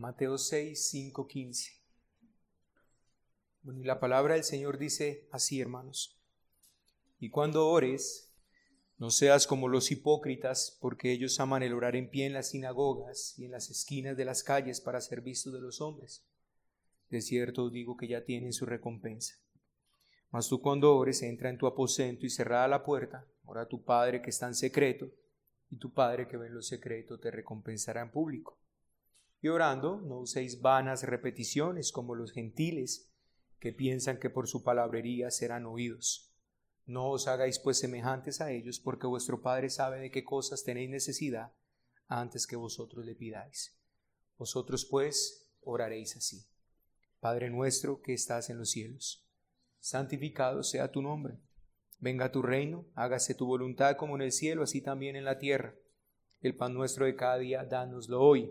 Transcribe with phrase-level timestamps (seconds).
[0.00, 1.72] Mateo 6, 5, 15.
[3.60, 6.18] Bueno, la palabra del Señor dice así, hermanos.
[7.18, 8.34] Y cuando ores,
[8.96, 13.38] no seas como los hipócritas, porque ellos aman el orar en pie en las sinagogas
[13.38, 16.26] y en las esquinas de las calles para ser vistos de los hombres.
[17.10, 19.34] De cierto os digo que ya tienen su recompensa.
[20.30, 23.84] Mas tú cuando ores, entra en tu aposento y cerrada la puerta, ora a tu
[23.84, 25.10] Padre que está en secreto,
[25.68, 28.60] y tu Padre que ve en lo secreto te recompensará en público.
[29.42, 33.10] Y orando, no uséis vanas repeticiones como los gentiles,
[33.58, 36.34] que piensan que por su palabrería serán oídos.
[36.86, 40.90] No os hagáis pues semejantes a ellos, porque vuestro Padre sabe de qué cosas tenéis
[40.90, 41.52] necesidad
[42.08, 43.78] antes que vosotros le pidáis.
[44.36, 46.46] Vosotros pues oraréis así.
[47.20, 49.26] Padre nuestro que estás en los cielos,
[49.78, 51.38] santificado sea tu nombre.
[51.98, 55.74] Venga tu reino, hágase tu voluntad como en el cielo, así también en la tierra.
[56.40, 58.50] El pan nuestro de cada día, dánoslo hoy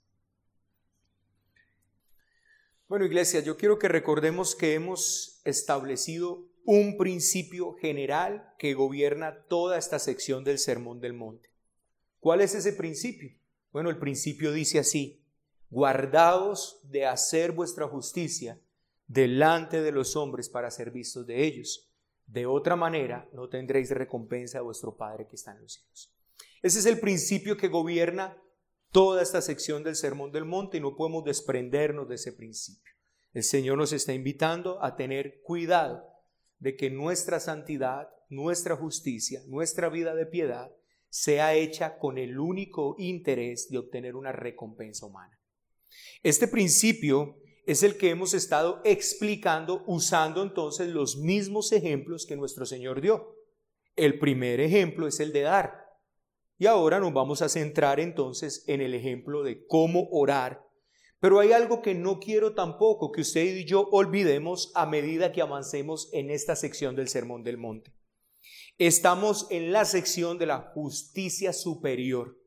[2.91, 9.77] Bueno, iglesia, yo quiero que recordemos que hemos establecido un principio general que gobierna toda
[9.77, 11.49] esta sección del Sermón del Monte.
[12.19, 13.31] ¿Cuál es ese principio?
[13.71, 15.23] Bueno, el principio dice así,
[15.69, 18.59] guardaos de hacer vuestra justicia
[19.07, 21.89] delante de los hombres para ser vistos de ellos.
[22.27, 26.13] De otra manera, no tendréis recompensa de vuestro Padre que está en los cielos.
[26.61, 28.37] Ese es el principio que gobierna
[28.91, 32.91] toda esta sección del Sermón del Monte y no podemos desprendernos de ese principio.
[33.33, 36.03] El Señor nos está invitando a tener cuidado
[36.59, 40.71] de que nuestra santidad, nuestra justicia, nuestra vida de piedad
[41.09, 45.39] sea hecha con el único interés de obtener una recompensa humana.
[46.23, 52.65] Este principio es el que hemos estado explicando usando entonces los mismos ejemplos que nuestro
[52.65, 53.35] Señor dio.
[53.95, 55.80] El primer ejemplo es el de dar.
[56.61, 60.63] Y ahora nos vamos a centrar entonces en el ejemplo de cómo orar.
[61.19, 65.41] Pero hay algo que no quiero tampoco que usted y yo olvidemos a medida que
[65.41, 67.95] avancemos en esta sección del Sermón del Monte.
[68.77, 72.37] Estamos en la sección de la justicia superior.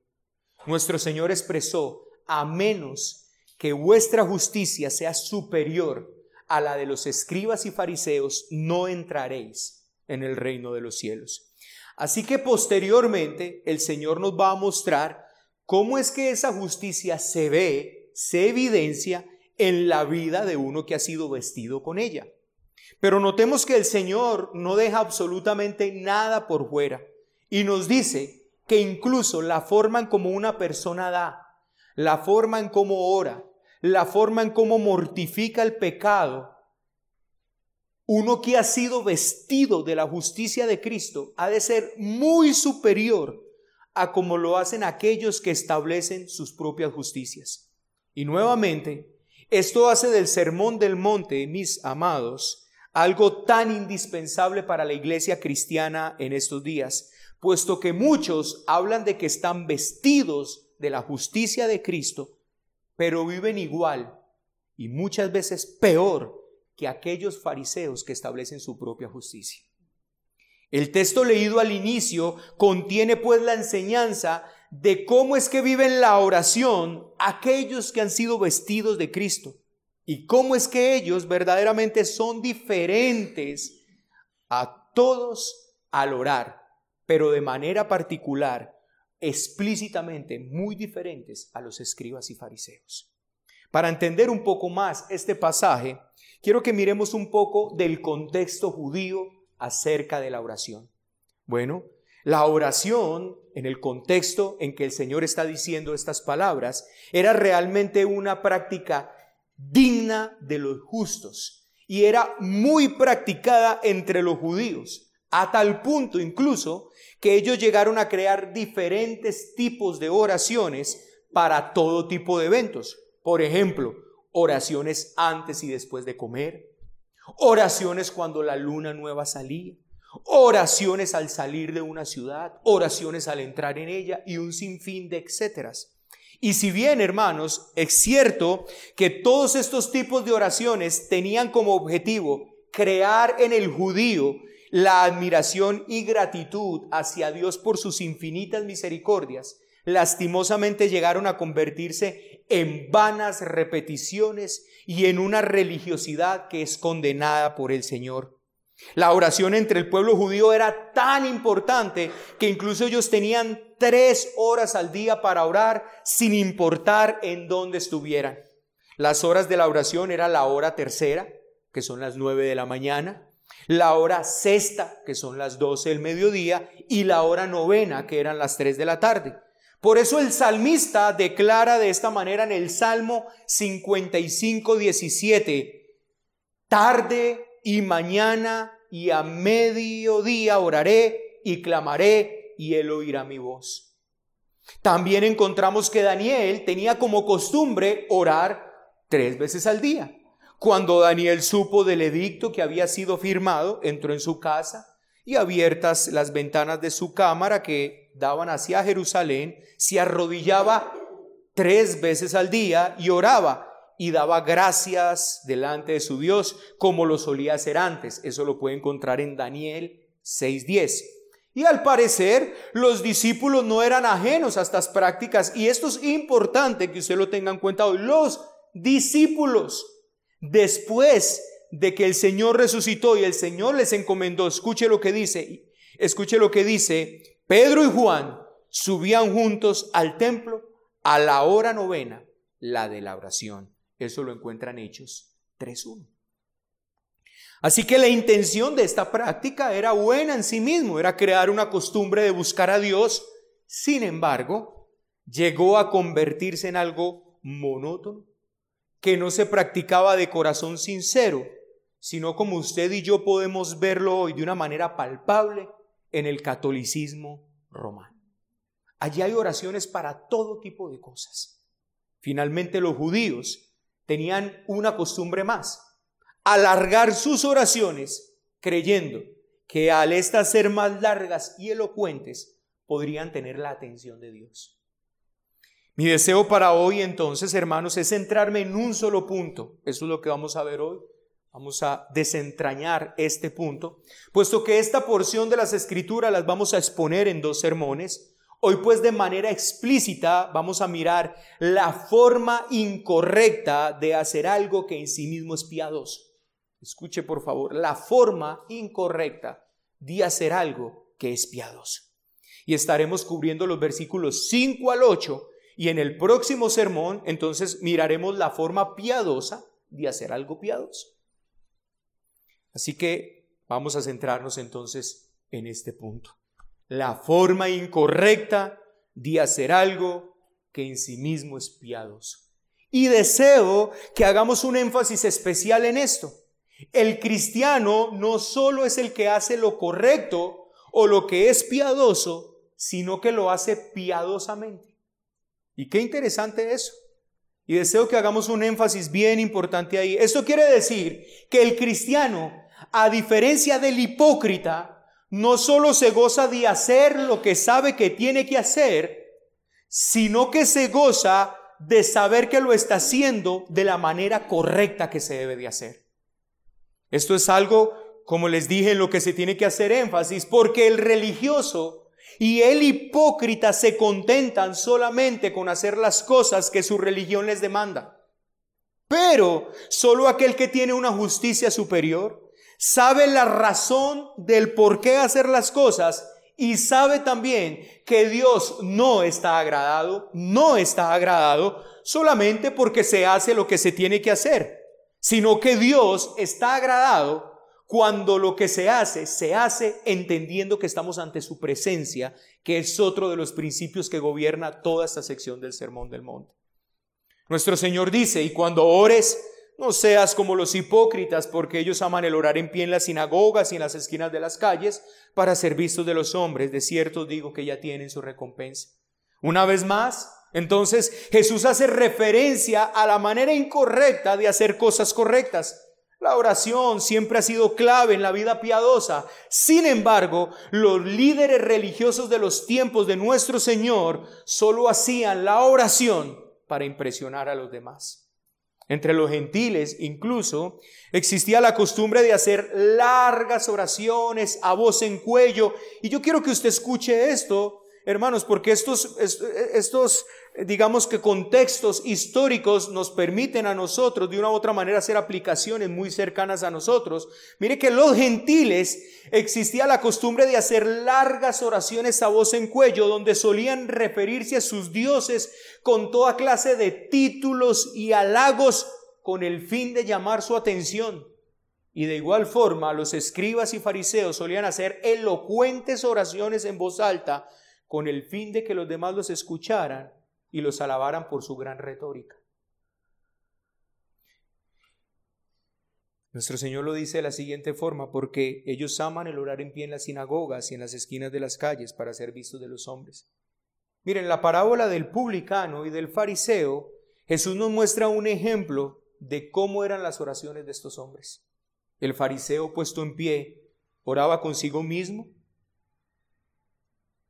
[0.64, 6.14] Nuestro Señor expresó, a menos que vuestra justicia sea superior
[6.46, 11.53] a la de los escribas y fariseos, no entraréis en el reino de los cielos.
[11.96, 15.26] Así que posteriormente el Señor nos va a mostrar
[15.66, 19.24] cómo es que esa justicia se ve, se evidencia
[19.58, 22.26] en la vida de uno que ha sido vestido con ella.
[23.00, 27.02] Pero notemos que el Señor no deja absolutamente nada por fuera
[27.48, 31.58] y nos dice que incluso la forma en como una persona da,
[31.94, 33.44] la forma en cómo ora,
[33.80, 36.53] la forma en cómo mortifica el pecado,
[38.06, 43.42] uno que ha sido vestido de la justicia de Cristo ha de ser muy superior
[43.94, 47.70] a como lo hacen aquellos que establecen sus propias justicias.
[48.12, 49.16] Y nuevamente,
[49.50, 56.14] esto hace del sermón del monte, mis amados, algo tan indispensable para la iglesia cristiana
[56.18, 57.10] en estos días,
[57.40, 62.38] puesto que muchos hablan de que están vestidos de la justicia de Cristo,
[62.96, 64.18] pero viven igual
[64.76, 66.43] y muchas veces peor
[66.76, 69.62] que aquellos fariseos que establecen su propia justicia.
[70.70, 76.18] El texto leído al inicio contiene pues la enseñanza de cómo es que viven la
[76.18, 79.54] oración aquellos que han sido vestidos de Cristo
[80.04, 83.84] y cómo es que ellos verdaderamente son diferentes
[84.48, 86.60] a todos al orar,
[87.06, 88.76] pero de manera particular,
[89.20, 93.14] explícitamente muy diferentes a los escribas y fariseos.
[93.70, 95.98] Para entender un poco más este pasaje,
[96.44, 100.90] quiero que miremos un poco del contexto judío acerca de la oración.
[101.46, 101.84] Bueno,
[102.22, 108.04] la oración, en el contexto en que el Señor está diciendo estas palabras, era realmente
[108.04, 109.10] una práctica
[109.56, 116.90] digna de los justos y era muy practicada entre los judíos, a tal punto incluso
[117.20, 122.98] que ellos llegaron a crear diferentes tipos de oraciones para todo tipo de eventos.
[123.22, 124.03] Por ejemplo,
[124.36, 126.68] oraciones antes y después de comer,
[127.38, 129.74] oraciones cuando la luna nueva salía,
[130.24, 135.18] oraciones al salir de una ciudad, oraciones al entrar en ella y un sinfín de
[135.18, 135.96] etcéteras.
[136.40, 138.66] Y si bien, hermanos, es cierto
[138.96, 144.34] que todos estos tipos de oraciones tenían como objetivo crear en el judío
[144.70, 152.90] la admiración y gratitud hacia Dios por sus infinitas misericordias, lastimosamente llegaron a convertirse en
[152.90, 158.38] vanas repeticiones y en una religiosidad que es condenada por el Señor.
[158.94, 164.74] La oración entre el pueblo judío era tan importante que incluso ellos tenían tres horas
[164.74, 168.38] al día para orar sin importar en dónde estuvieran.
[168.96, 171.28] Las horas de la oración era la hora tercera,
[171.72, 173.28] que son las nueve de la mañana,
[173.66, 178.38] la hora sexta, que son las doce del mediodía, y la hora novena, que eran
[178.38, 179.36] las tres de la tarde.
[179.84, 185.98] Por eso el salmista declara de esta manera en el Salmo 55, 17,
[186.68, 193.98] tarde y mañana y a mediodía oraré y clamaré y él oirá mi voz.
[194.80, 198.64] También encontramos que Daniel tenía como costumbre orar
[199.10, 200.16] tres veces al día.
[200.58, 204.96] Cuando Daniel supo del edicto que había sido firmado, entró en su casa
[205.26, 210.92] y abiertas las ventanas de su cámara que daban hacia Jerusalén, se arrodillaba
[211.54, 217.18] tres veces al día y oraba y daba gracias delante de su Dios como lo
[217.18, 218.20] solía hacer antes.
[218.24, 221.02] Eso lo puede encontrar en Daniel 6.10.
[221.54, 226.90] Y al parecer los discípulos no eran ajenos a estas prácticas y esto es importante
[226.90, 227.98] que usted lo tenga en cuenta hoy.
[227.98, 228.40] Los
[228.72, 229.86] discípulos
[230.50, 235.72] Después de que el Señor resucitó y el Señor les encomendó, escuche lo que dice,
[235.98, 238.38] escuche lo que dice, Pedro y Juan
[238.70, 240.62] subían juntos al templo
[241.02, 242.24] a la hora novena,
[242.58, 243.74] la de la oración.
[243.98, 246.08] Eso lo encuentran Hechos 3.1.
[247.60, 251.70] Así que la intención de esta práctica era buena en sí mismo, era crear una
[251.70, 253.26] costumbre de buscar a Dios.
[253.66, 254.90] Sin embargo,
[255.26, 258.24] llegó a convertirse en algo monótono,
[259.00, 261.46] que no se practicaba de corazón sincero,
[261.98, 265.68] sino como usted y yo podemos verlo hoy de una manera palpable
[266.14, 268.16] en el catolicismo romano.
[269.00, 271.60] Allí hay oraciones para todo tipo de cosas.
[272.20, 273.74] Finalmente los judíos
[274.06, 275.82] tenían una costumbre más,
[276.44, 279.20] alargar sus oraciones creyendo
[279.66, 284.80] que al estas ser más largas y elocuentes podrían tener la atención de Dios.
[285.96, 289.80] Mi deseo para hoy entonces, hermanos, es centrarme en un solo punto.
[289.84, 291.00] Eso es lo que vamos a ver hoy.
[291.54, 294.02] Vamos a desentrañar este punto,
[294.32, 298.34] puesto que esta porción de las escrituras las vamos a exponer en dos sermones.
[298.58, 304.98] Hoy pues de manera explícita vamos a mirar la forma incorrecta de hacer algo que
[304.98, 306.22] en sí mismo es piadoso.
[306.80, 309.64] Escuche por favor, la forma incorrecta
[310.00, 312.02] de hacer algo que es piadoso.
[312.66, 315.46] Y estaremos cubriendo los versículos 5 al 8
[315.76, 321.13] y en el próximo sermón, entonces, miraremos la forma piadosa de hacer algo piadoso.
[322.74, 326.36] Así que vamos a centrarnos entonces en este punto.
[326.88, 328.78] La forma incorrecta
[329.14, 330.36] de hacer algo
[330.72, 332.38] que en sí mismo es piadoso.
[332.90, 336.32] Y deseo que hagamos un énfasis especial en esto.
[336.92, 342.60] El cristiano no solo es el que hace lo correcto o lo que es piadoso,
[342.76, 344.94] sino que lo hace piadosamente.
[345.76, 346.92] Y qué interesante eso.
[347.66, 350.16] Y deseo que hagamos un énfasis bien importante ahí.
[350.16, 352.52] Esto quiere decir que el cristiano,
[352.92, 358.46] a diferencia del hipócrita, no solo se goza de hacer lo que sabe que tiene
[358.46, 359.24] que hacer,
[359.88, 365.20] sino que se goza de saber que lo está haciendo de la manera correcta que
[365.20, 366.04] se debe de hacer.
[367.10, 367.92] Esto es algo,
[368.24, 372.08] como les dije, en lo que se tiene que hacer énfasis, porque el religioso
[372.38, 378.20] y el hipócrita se contentan solamente con hacer las cosas que su religión les demanda.
[379.08, 382.43] Pero solo aquel que tiene una justicia superior
[382.78, 389.22] sabe la razón del por qué hacer las cosas y sabe también que Dios no
[389.22, 394.78] está agradado, no está agradado solamente porque se hace lo que se tiene que hacer,
[395.18, 397.54] sino que Dios está agradado
[397.86, 402.98] cuando lo que se hace, se hace entendiendo que estamos ante su presencia, que es
[402.98, 406.52] otro de los principios que gobierna toda esta sección del Sermón del Monte.
[407.48, 409.38] Nuestro Señor dice, y cuando ores,
[409.76, 413.72] no seas como los hipócritas, porque ellos aman el orar en pie en las sinagogas
[413.72, 415.04] y en las esquinas de las calles
[415.34, 416.70] para ser vistos de los hombres.
[416.70, 418.90] De cierto digo que ya tienen su recompensa.
[419.42, 425.80] Una vez más, entonces Jesús hace referencia a la manera incorrecta de hacer cosas correctas.
[426.20, 429.26] La oración siempre ha sido clave en la vida piadosa.
[429.50, 436.42] Sin embargo, los líderes religiosos de los tiempos de nuestro Señor solo hacían la oración
[436.66, 438.23] para impresionar a los demás.
[438.88, 440.78] Entre los gentiles incluso
[441.10, 445.74] existía la costumbre de hacer largas oraciones a voz en cuello.
[446.02, 450.26] Y yo quiero que usted escuche esto, hermanos, porque estos, estos
[450.62, 455.90] digamos que contextos históricos nos permiten a nosotros de una u otra manera hacer aplicaciones
[455.90, 457.28] muy cercanas a nosotros.
[457.58, 463.08] Mire que los gentiles existía la costumbre de hacer largas oraciones a voz en cuello
[463.08, 468.86] donde solían referirse a sus dioses con toda clase de títulos y halagos
[469.22, 471.26] con el fin de llamar su atención.
[471.92, 477.48] Y de igual forma los escribas y fariseos solían hacer elocuentes oraciones en voz alta
[477.88, 480.12] con el fin de que los demás los escucharan
[480.54, 482.36] y los alabaran por su gran retórica.
[486.30, 489.82] Nuestro Señor lo dice de la siguiente forma, porque ellos aman el orar en pie
[489.82, 492.86] en las sinagogas y en las esquinas de las calles para ser vistos de los
[492.86, 493.28] hombres.
[494.04, 496.92] Miren, la parábola del publicano y del fariseo,
[497.26, 501.44] Jesús nos muestra un ejemplo de cómo eran las oraciones de estos hombres.
[501.98, 503.72] El fariseo puesto en pie
[504.04, 505.32] oraba consigo mismo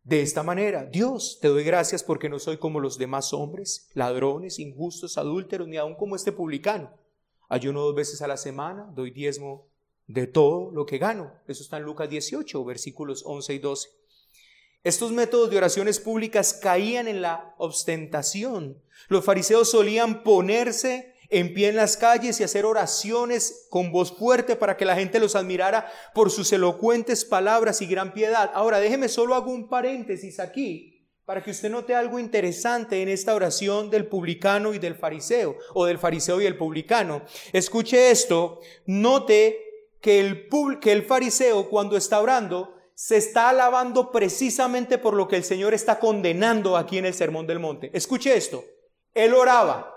[0.04, 4.58] de esta manera, Dios, te doy gracias porque no soy como los demás hombres, ladrones,
[4.58, 6.92] injustos, adúlteros, ni aun como este publicano.
[7.48, 9.70] Ayuno dos veces a la semana, doy diezmo
[10.06, 11.32] de todo lo que gano.
[11.48, 13.88] Eso está en Lucas 18, versículos 11 y 12.
[14.82, 18.82] Estos métodos de oraciones públicas caían en la ostentación.
[19.08, 24.54] Los fariseos solían ponerse en pie en las calles y hacer oraciones con voz fuerte
[24.54, 28.52] para que la gente los admirara por sus elocuentes palabras y gran piedad.
[28.54, 33.34] Ahora, déjeme solo hago un paréntesis aquí para que usted note algo interesante en esta
[33.34, 37.22] oración del publicano y del fariseo, o del fariseo y el publicano.
[37.52, 39.58] Escuche esto, note
[40.00, 40.48] que el,
[40.80, 45.74] que el fariseo cuando está orando se está alabando precisamente por lo que el Señor
[45.74, 47.90] está condenando aquí en el Sermón del Monte.
[47.92, 48.64] Escuche esto,
[49.14, 49.93] él oraba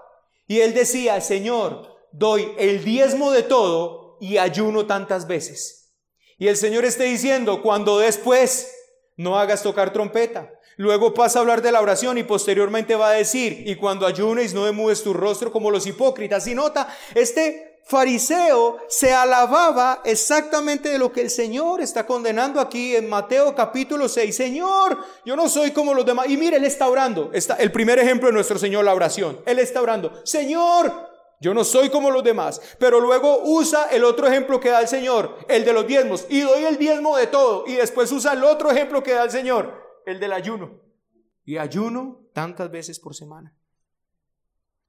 [0.47, 5.93] y él decía, Señor, doy el diezmo de todo y ayuno tantas veces.
[6.37, 8.71] Y el Señor está diciendo, cuando después
[9.17, 10.51] no hagas tocar trompeta.
[10.77, 14.53] Luego pasa a hablar de la oración y posteriormente va a decir, y cuando ayunes
[14.53, 16.45] no demudes tu rostro como los hipócritas.
[16.45, 22.95] Y nota, este fariseo se alababa exactamente de lo que el Señor está condenando aquí
[22.95, 24.35] en Mateo capítulo 6.
[24.35, 26.27] Señor, yo no soy como los demás.
[26.29, 27.29] Y mire, él está orando.
[27.31, 29.39] Está el primer ejemplo de nuestro Señor, la oración.
[29.45, 30.11] Él está orando.
[30.25, 30.91] Señor,
[31.39, 32.61] yo no soy como los demás.
[32.77, 36.25] Pero luego usa el otro ejemplo que da el Señor, el de los diezmos.
[36.29, 37.63] Y doy el diezmo de todo.
[37.67, 40.81] Y después usa el otro ejemplo que da el Señor, el del ayuno.
[41.45, 43.55] Y ayuno tantas veces por semana.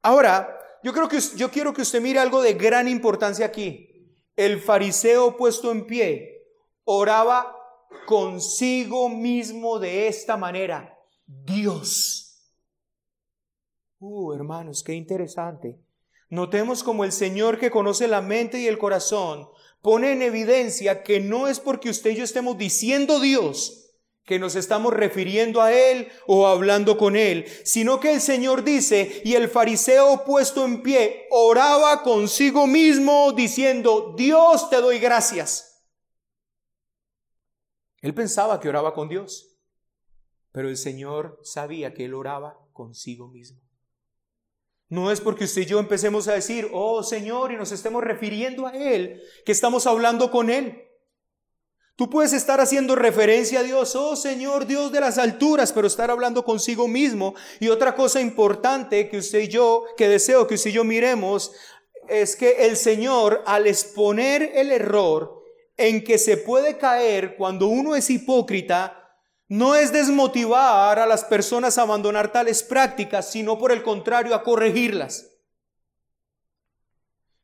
[0.03, 4.15] Ahora, yo, creo que, yo quiero que usted mire algo de gran importancia aquí.
[4.37, 6.47] El fariseo puesto en pie
[6.85, 7.57] oraba
[8.07, 10.99] consigo mismo de esta manera.
[11.27, 12.29] Dios.
[13.99, 15.79] Uh, hermanos, qué interesante.
[16.31, 19.49] Notemos como el Señor que conoce la mente y el corazón
[19.83, 23.88] pone en evidencia que no es porque usted y yo estemos diciendo Dios,
[24.29, 29.23] que nos estamos refiriendo a Él o hablando con Él, sino que el Señor dice,
[29.25, 35.83] y el fariseo puesto en pie oraba consigo mismo diciendo, Dios te doy gracias.
[38.03, 39.57] Él pensaba que oraba con Dios,
[40.53, 43.63] pero el Señor sabía que él oraba consigo mismo.
[44.91, 48.67] No es porque usted y yo empecemos a decir, oh Señor, y nos estemos refiriendo
[48.67, 50.88] a Él, que estamos hablando con Él.
[51.99, 56.13] Tú puedes estar haciendo referencia a Dios, oh Señor, Dios de las alturas, pero estar
[56.13, 57.35] hablando consigo mismo.
[57.59, 61.51] Y otra cosa importante que usted y yo, que deseo que usted y yo miremos,
[62.09, 65.43] es que el Señor, al exponer el error
[65.77, 69.17] en que se puede caer cuando uno es hipócrita,
[69.49, 74.45] no es desmotivar a las personas a abandonar tales prácticas, sino por el contrario a
[74.45, 75.38] corregirlas.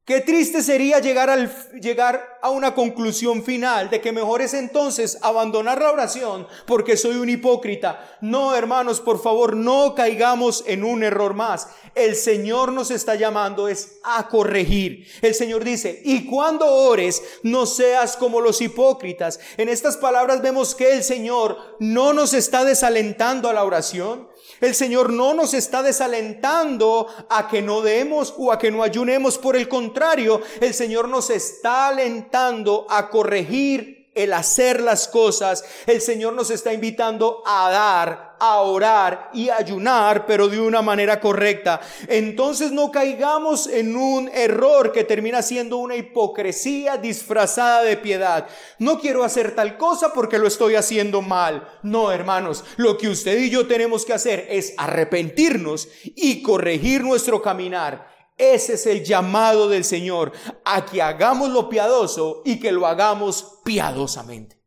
[0.04, 5.16] Qué triste sería llegar, al, llegar a una conclusión final de que mejor es entonces
[5.22, 8.18] abandonar la oración porque soy un hipócrita.
[8.20, 11.68] No, hermanos, por favor, no caigamos en un error más.
[11.94, 15.06] El Señor nos está llamando es a corregir.
[15.22, 19.40] El Señor dice, y cuando ores, no seas como los hipócritas.
[19.56, 24.28] En estas palabras vemos que el Señor no nos está desalentando a la oración.
[24.60, 29.38] El Señor no nos está desalentando a que no demos o a que no ayunemos.
[29.38, 35.64] Por el contrario, el Señor nos está alentando a corregir el hacer las cosas.
[35.86, 41.20] El Señor nos está invitando a dar a orar y ayunar, pero de una manera
[41.20, 41.80] correcta.
[42.08, 48.46] Entonces no caigamos en un error que termina siendo una hipocresía disfrazada de piedad.
[48.78, 51.66] No quiero hacer tal cosa porque lo estoy haciendo mal.
[51.82, 57.40] No, hermanos, lo que usted y yo tenemos que hacer es arrepentirnos y corregir nuestro
[57.40, 60.32] caminar Ese es el llamado del Señor,
[60.64, 64.60] a que hagamos lo piadoso y que lo hagamos piadosamente.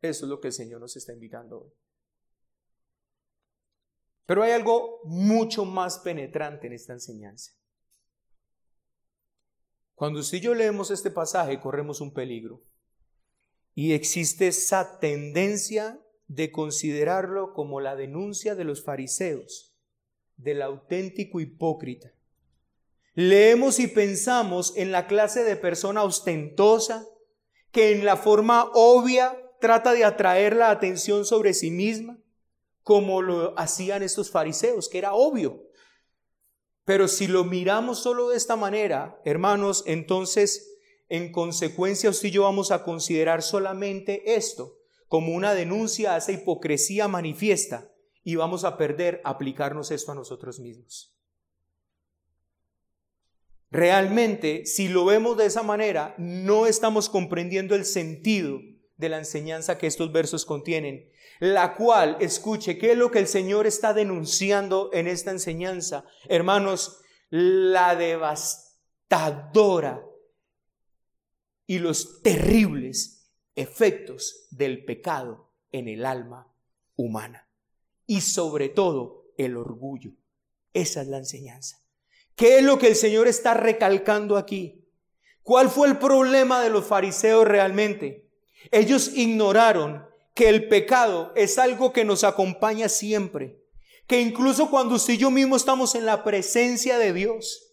[0.00, 1.72] Eso es lo que el Señor nos está invitando hoy.
[4.26, 7.52] Pero hay algo mucho más penetrante en esta enseñanza.
[9.94, 12.62] Cuando usted y yo leemos este pasaje, corremos un peligro.
[13.74, 19.74] Y existe esa tendencia de considerarlo como la denuncia de los fariseos,
[20.36, 22.12] del auténtico hipócrita.
[23.20, 27.04] Leemos y pensamos en la clase de persona ostentosa
[27.72, 32.22] que en la forma obvia trata de atraer la atención sobre sí misma,
[32.84, 35.64] como lo hacían estos fariseos, que era obvio.
[36.84, 42.44] Pero si lo miramos solo de esta manera, hermanos, entonces en consecuencia usted y yo
[42.44, 44.76] vamos a considerar solamente esto
[45.08, 47.90] como una denuncia a esa hipocresía manifiesta
[48.22, 51.17] y vamos a perder aplicarnos esto a nosotros mismos.
[53.70, 58.60] Realmente, si lo vemos de esa manera, no estamos comprendiendo el sentido
[58.96, 63.28] de la enseñanza que estos versos contienen, la cual, escuche, ¿qué es lo que el
[63.28, 66.04] Señor está denunciando en esta enseñanza?
[66.28, 70.04] Hermanos, la devastadora
[71.66, 76.52] y los terribles efectos del pecado en el alma
[76.96, 77.48] humana.
[78.06, 80.12] Y sobre todo el orgullo.
[80.72, 81.78] Esa es la enseñanza.
[82.38, 84.86] ¿Qué es lo que el Señor está recalcando aquí?
[85.42, 88.30] ¿Cuál fue el problema de los fariseos realmente?
[88.70, 93.58] Ellos ignoraron que el pecado es algo que nos acompaña siempre,
[94.06, 97.67] que incluso cuando usted y yo mismo estamos en la presencia de Dios,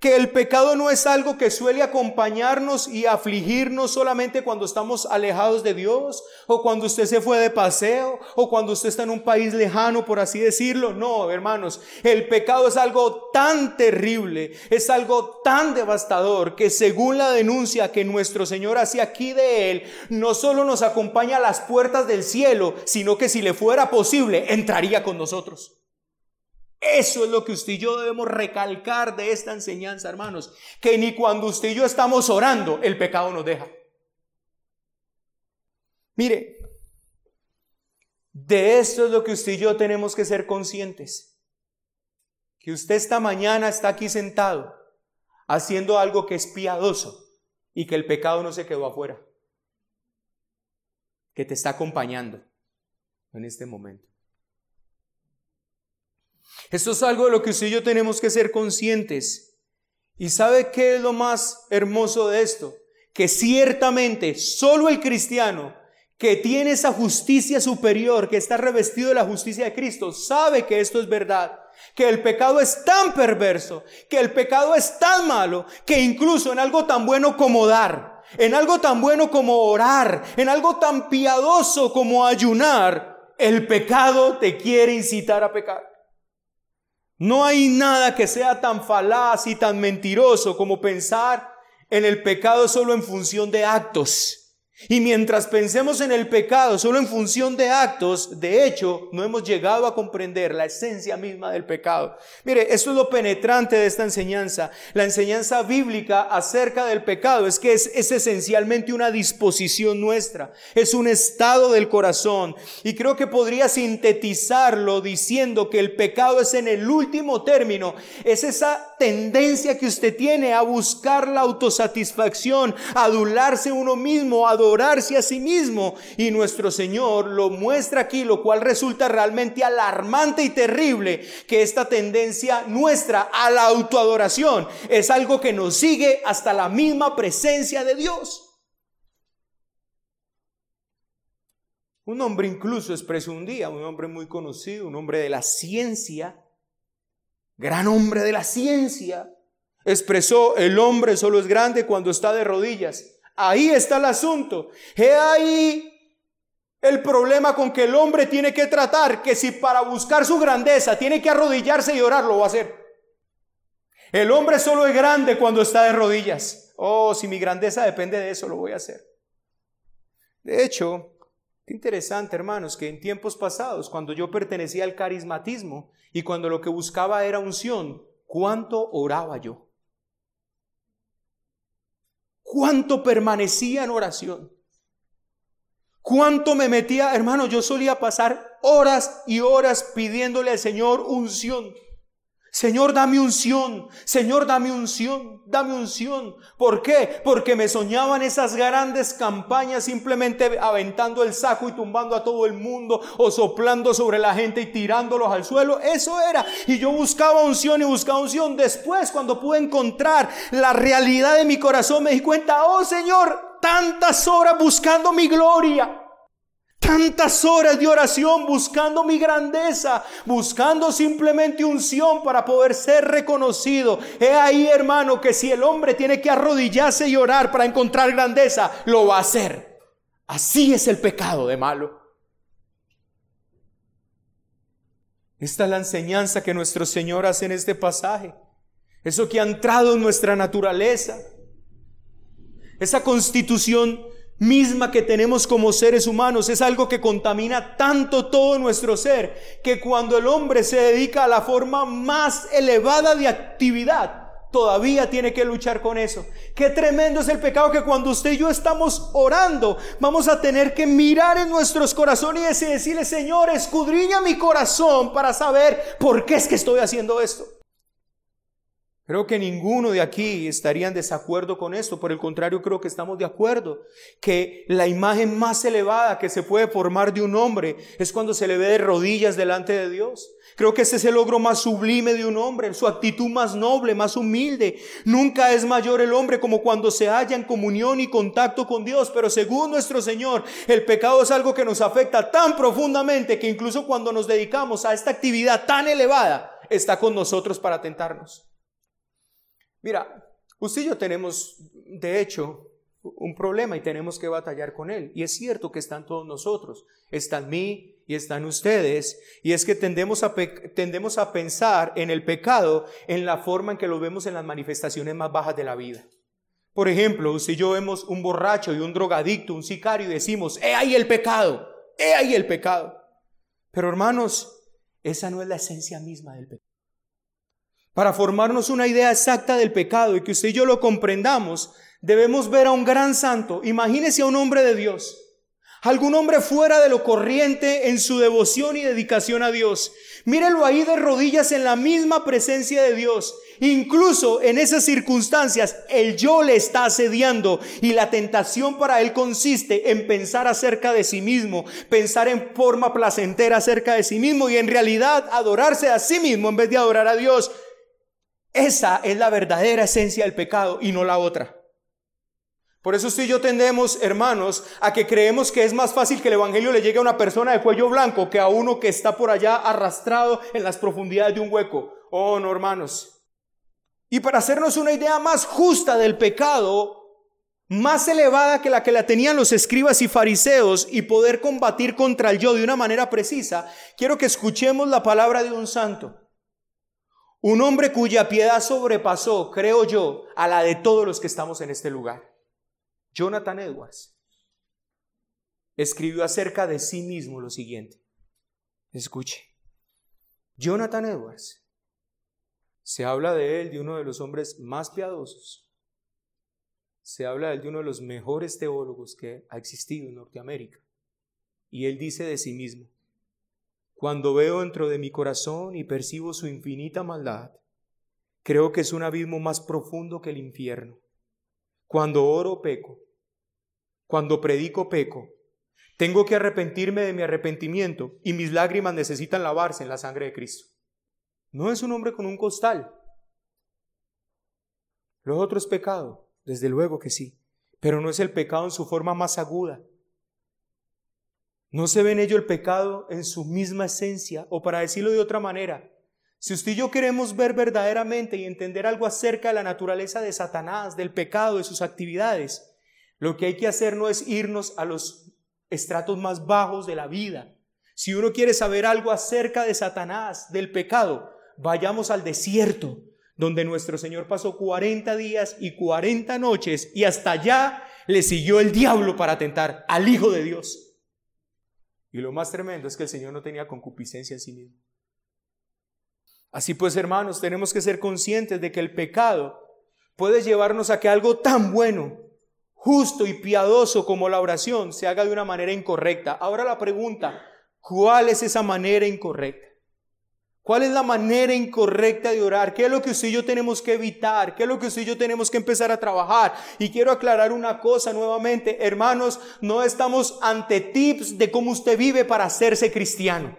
[0.00, 5.62] que el pecado no es algo que suele acompañarnos y afligirnos solamente cuando estamos alejados
[5.62, 9.22] de Dios o cuando usted se fue de paseo o cuando usted está en un
[9.22, 10.92] país lejano, por así decirlo.
[10.92, 17.30] No, hermanos, el pecado es algo tan terrible, es algo tan devastador que según la
[17.30, 22.06] denuncia que nuestro Señor hace aquí de él, no solo nos acompaña a las puertas
[22.06, 25.76] del cielo, sino que si le fuera posible, entraría con nosotros.
[26.80, 30.52] Eso es lo que usted y yo debemos recalcar de esta enseñanza, hermanos.
[30.80, 33.66] Que ni cuando usted y yo estamos orando, el pecado nos deja.
[36.16, 36.58] Mire,
[38.32, 41.38] de esto es lo que usted y yo tenemos que ser conscientes.
[42.58, 44.74] Que usted esta mañana está aquí sentado
[45.46, 47.24] haciendo algo que es piadoso
[47.72, 49.20] y que el pecado no se quedó afuera.
[51.34, 52.42] Que te está acompañando
[53.32, 54.08] en este momento.
[56.70, 59.58] Esto es algo de lo que usted y yo tenemos que ser conscientes.
[60.18, 62.74] ¿Y sabe qué es lo más hermoso de esto?
[63.12, 65.74] Que ciertamente solo el cristiano
[66.18, 70.80] que tiene esa justicia superior, que está revestido de la justicia de Cristo, sabe que
[70.80, 71.60] esto es verdad.
[71.94, 76.58] Que el pecado es tan perverso, que el pecado es tan malo, que incluso en
[76.58, 81.92] algo tan bueno como dar, en algo tan bueno como orar, en algo tan piadoso
[81.92, 85.95] como ayunar, el pecado te quiere incitar a pecar.
[87.18, 91.54] No hay nada que sea tan falaz y tan mentiroso como pensar
[91.88, 94.45] en el pecado solo en función de actos.
[94.88, 99.42] Y mientras pensemos en el pecado solo en función de actos, de hecho, no hemos
[99.42, 102.18] llegado a comprender la esencia misma del pecado.
[102.44, 104.70] Mire, esto es lo penetrante de esta enseñanza.
[104.92, 110.92] La enseñanza bíblica acerca del pecado es que es, es esencialmente una disposición nuestra, es
[110.92, 112.54] un estado del corazón.
[112.84, 118.44] Y creo que podría sintetizarlo diciendo que el pecado es en el último término, es
[118.44, 125.16] esa tendencia que usted tiene a buscar la autosatisfacción, a adularse uno mismo, a adorarse
[125.16, 125.94] a sí mismo.
[126.16, 131.88] Y nuestro Señor lo muestra aquí, lo cual resulta realmente alarmante y terrible, que esta
[131.88, 137.94] tendencia nuestra a la autoadoración es algo que nos sigue hasta la misma presencia de
[137.94, 138.42] Dios.
[142.06, 146.45] Un hombre incluso expresó un día, un hombre muy conocido, un hombre de la ciencia,
[147.56, 149.30] gran hombre de la ciencia,
[149.84, 153.04] expresó, el hombre solo es grande cuando está de rodillas.
[153.36, 154.70] Ahí está el asunto.
[154.94, 155.92] He ahí
[156.80, 160.98] el problema con que el hombre tiene que tratar, que si para buscar su grandeza
[160.98, 162.74] tiene que arrodillarse y orar, lo va a hacer.
[164.12, 166.72] El hombre solo es grande cuando está de rodillas.
[166.76, 169.00] Oh, si mi grandeza depende de eso, lo voy a hacer.
[170.42, 171.15] De hecho,
[171.66, 176.60] qué interesante, hermanos, que en tiempos pasados, cuando yo pertenecía al carismatismo y cuando lo
[176.62, 179.66] que buscaba era unción, ¿cuánto oraba yo?
[182.46, 184.52] cuánto permanecía en oración.
[186.00, 191.74] Cuánto me metía, hermano, yo solía pasar horas y horas pidiéndole al Señor unción.
[192.56, 193.86] Señor, dame unción.
[194.06, 195.42] Señor, dame unción.
[195.44, 196.36] Dame unción.
[196.56, 197.20] ¿Por qué?
[197.22, 202.54] Porque me soñaban esas grandes campañas simplemente aventando el saco y tumbando a todo el
[202.54, 205.80] mundo o soplando sobre la gente y tirándolos al suelo.
[205.80, 206.46] Eso era.
[206.66, 208.56] Y yo buscaba unción y buscaba unción.
[208.56, 214.26] Después, cuando pude encontrar la realidad de mi corazón, me di cuenta, oh Señor, tantas
[214.26, 215.95] horas buscando mi gloria
[216.86, 223.98] Tantas horas de oración buscando mi grandeza, buscando simplemente unción para poder ser reconocido.
[224.20, 228.70] He ahí, hermano, que si el hombre tiene que arrodillarse y orar para encontrar grandeza,
[228.84, 229.80] lo va a hacer.
[230.28, 232.00] Así es el pecado de malo.
[235.38, 238.32] Esta es la enseñanza que nuestro Señor hace en este pasaje.
[239.02, 241.18] Eso que ha entrado en nuestra naturaleza.
[242.78, 244.04] Esa constitución
[244.38, 249.80] misma que tenemos como seres humanos es algo que contamina tanto todo nuestro ser que
[249.80, 255.44] cuando el hombre se dedica a la forma más elevada de actividad, todavía tiene que
[255.44, 256.26] luchar con eso.
[256.54, 260.74] Qué tremendo es el pecado que cuando usted y yo estamos orando, vamos a tener
[260.74, 266.36] que mirar en nuestros corazones y decirle, Señor, escudriña mi corazón para saber por qué
[266.36, 267.55] es que estoy haciendo esto.
[269.06, 272.88] Creo que ninguno de aquí estaría en desacuerdo con esto, por el contrario creo que
[272.88, 273.82] estamos de acuerdo,
[274.20, 278.48] que la imagen más elevada que se puede formar de un hombre es cuando se
[278.48, 280.32] le ve de rodillas delante de Dios.
[280.56, 283.94] Creo que ese es el logro más sublime de un hombre, su actitud más noble,
[283.94, 284.82] más humilde.
[285.04, 289.12] Nunca es mayor el hombre como cuando se halla en comunión y contacto con Dios,
[289.14, 293.86] pero según nuestro Señor, el pecado es algo que nos afecta tan profundamente que incluso
[293.86, 298.46] cuando nos dedicamos a esta actividad tan elevada, está con nosotros para tentarnos.
[299.86, 302.72] Mira, usted y yo tenemos, de hecho,
[303.02, 305.12] un problema y tenemos que batallar con él.
[305.14, 309.16] Y es cierto que están todos nosotros, está en mí y están ustedes.
[309.44, 310.34] Y es que tendemos a,
[310.74, 314.44] tendemos a pensar en el pecado en la forma en que lo vemos en las
[314.44, 316.04] manifestaciones más bajas de la vida.
[316.72, 320.74] Por ejemplo, si yo vemos un borracho y un drogadicto, un sicario y decimos, he
[320.74, 321.64] ahí el pecado,
[321.96, 322.92] he ahí el pecado.
[323.70, 324.64] Pero hermanos,
[325.04, 326.65] esa no es la esencia misma del pecado
[327.96, 332.50] para formarnos una idea exacta del pecado y que usted y yo lo comprendamos, debemos
[332.50, 333.62] ver a un gran santo.
[333.64, 335.16] Imagínese a un hombre de Dios.
[335.80, 339.92] Algún hombre fuera de lo corriente en su devoción y dedicación a Dios.
[340.26, 343.34] Mírelo ahí de rodillas en la misma presencia de Dios.
[343.60, 349.90] Incluso en esas circunstancias, el yo le está asediando y la tentación para él consiste
[349.90, 354.58] en pensar acerca de sí mismo, pensar en forma placentera acerca de sí mismo y
[354.58, 357.50] en realidad adorarse a sí mismo en vez de adorar a Dios.
[358.56, 361.60] Esa es la verdadera esencia del pecado y no la otra.
[362.80, 366.28] Por eso usted y yo tendemos, hermanos, a que creemos que es más fácil que
[366.28, 369.14] el Evangelio le llegue a una persona de cuello blanco que a uno que está
[369.18, 371.92] por allá arrastrado en las profundidades de un hueco.
[372.10, 373.22] Oh, no, hermanos.
[374.08, 377.26] Y para hacernos una idea más justa del pecado,
[377.68, 382.30] más elevada que la que la tenían los escribas y fariseos y poder combatir contra
[382.30, 386.25] el yo de una manera precisa, quiero que escuchemos la palabra de un santo.
[387.40, 391.70] Un hombre cuya piedad sobrepasó, creo yo, a la de todos los que estamos en
[391.70, 392.34] este lugar.
[393.12, 394.16] Jonathan Edwards
[395.76, 398.02] escribió acerca de sí mismo lo siguiente.
[398.92, 399.54] Escuche.
[400.56, 401.62] Jonathan Edwards.
[402.82, 405.70] Se habla de él, de uno de los hombres más piadosos.
[407.02, 410.78] Se habla de él, de uno de los mejores teólogos que ha existido en Norteamérica.
[411.70, 412.88] Y él dice de sí mismo,
[413.96, 417.52] cuando veo dentro de mi corazón y percibo su infinita maldad,
[418.42, 421.00] creo que es un abismo más profundo que el infierno.
[421.86, 422.98] Cuando oro peco,
[424.06, 425.30] cuando predico peco,
[425.96, 430.34] tengo que arrepentirme de mi arrepentimiento y mis lágrimas necesitan lavarse en la sangre de
[430.34, 430.68] Cristo.
[431.50, 432.92] No es un hombre con un costal.
[435.22, 437.40] Lo otro es pecado, desde luego que sí,
[437.80, 439.82] pero no es el pecado en su forma más aguda,
[441.70, 444.46] ¿No se ve en ello el pecado en su misma esencia?
[444.50, 445.90] O para decirlo de otra manera,
[446.38, 450.32] si usted y yo queremos ver verdaderamente y entender algo acerca de la naturaleza de
[450.32, 452.76] Satanás, del pecado, de sus actividades,
[453.18, 455.32] lo que hay que hacer no es irnos a los
[455.70, 457.56] estratos más bajos de la vida.
[457.94, 463.00] Si uno quiere saber algo acerca de Satanás, del pecado, vayamos al desierto,
[463.36, 468.72] donde nuestro Señor pasó 40 días y 40 noches y hasta allá le siguió el
[468.72, 470.85] diablo para tentar al Hijo de Dios.
[472.16, 474.74] Y lo más tremendo es que el Señor no tenía concupiscencia en sí mismo.
[476.50, 479.60] Así pues, hermanos, tenemos que ser conscientes de que el pecado
[480.16, 482.16] puede llevarnos a que algo tan bueno,
[482.72, 486.32] justo y piadoso como la oración se haga de una manera incorrecta.
[486.32, 487.38] Ahora la pregunta,
[487.80, 489.65] ¿cuál es esa manera incorrecta?
[490.66, 492.74] ¿Cuál es la manera incorrecta de orar?
[492.74, 494.56] ¿Qué es lo que usted y yo tenemos que evitar?
[494.56, 496.56] ¿Qué es lo que usted y yo tenemos que empezar a trabajar?
[496.80, 502.24] Y quiero aclarar una cosa nuevamente, hermanos, no estamos ante tips de cómo usted vive
[502.24, 503.56] para hacerse cristiano.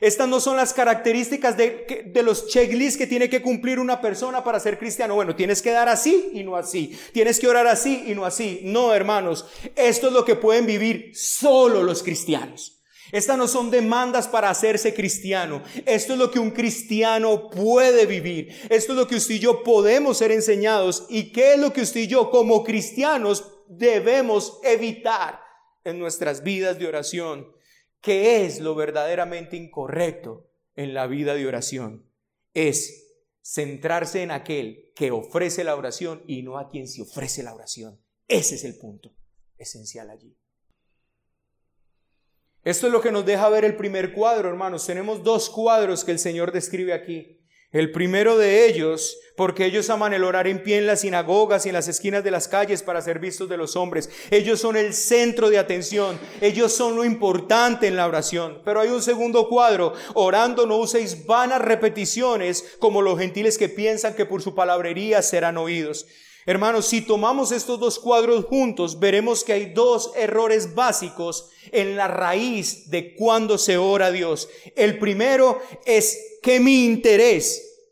[0.00, 4.42] Estas no son las características de, de, los checklists que tiene que cumplir una persona
[4.42, 5.16] para ser cristiano.
[5.16, 6.98] Bueno, tienes que dar así y no así.
[7.12, 8.62] Tienes que orar así y no así.
[8.64, 9.44] No, hermanos,
[9.76, 12.79] esto es lo que pueden vivir solo los cristianos.
[13.12, 15.62] Estas no son demandas para hacerse cristiano.
[15.86, 18.48] Esto es lo que un cristiano puede vivir.
[18.68, 21.06] Esto es lo que usted y yo podemos ser enseñados.
[21.08, 25.40] ¿Y qué es lo que usted y yo como cristianos debemos evitar
[25.84, 27.52] en nuestras vidas de oración?
[28.00, 32.10] ¿Qué es lo verdaderamente incorrecto en la vida de oración?
[32.54, 33.06] Es
[33.42, 38.00] centrarse en aquel que ofrece la oración y no a quien se ofrece la oración.
[38.28, 39.14] Ese es el punto
[39.58, 40.39] esencial allí.
[42.62, 44.86] Esto es lo que nos deja ver el primer cuadro, hermanos.
[44.86, 47.38] Tenemos dos cuadros que el Señor describe aquí.
[47.72, 51.68] El primero de ellos, porque ellos aman el orar en pie en las sinagogas y
[51.68, 54.10] en las esquinas de las calles para ser vistos de los hombres.
[54.30, 56.18] Ellos son el centro de atención.
[56.40, 58.60] Ellos son lo importante en la oración.
[58.64, 59.94] Pero hay un segundo cuadro.
[60.14, 65.56] Orando no uséis vanas repeticiones como los gentiles que piensan que por su palabrería serán
[65.56, 66.06] oídos.
[66.50, 72.08] Hermanos, si tomamos estos dos cuadros juntos, veremos que hay dos errores básicos en la
[72.08, 74.48] raíz de cuando se ora a Dios.
[74.74, 77.86] El primero es que mi interés,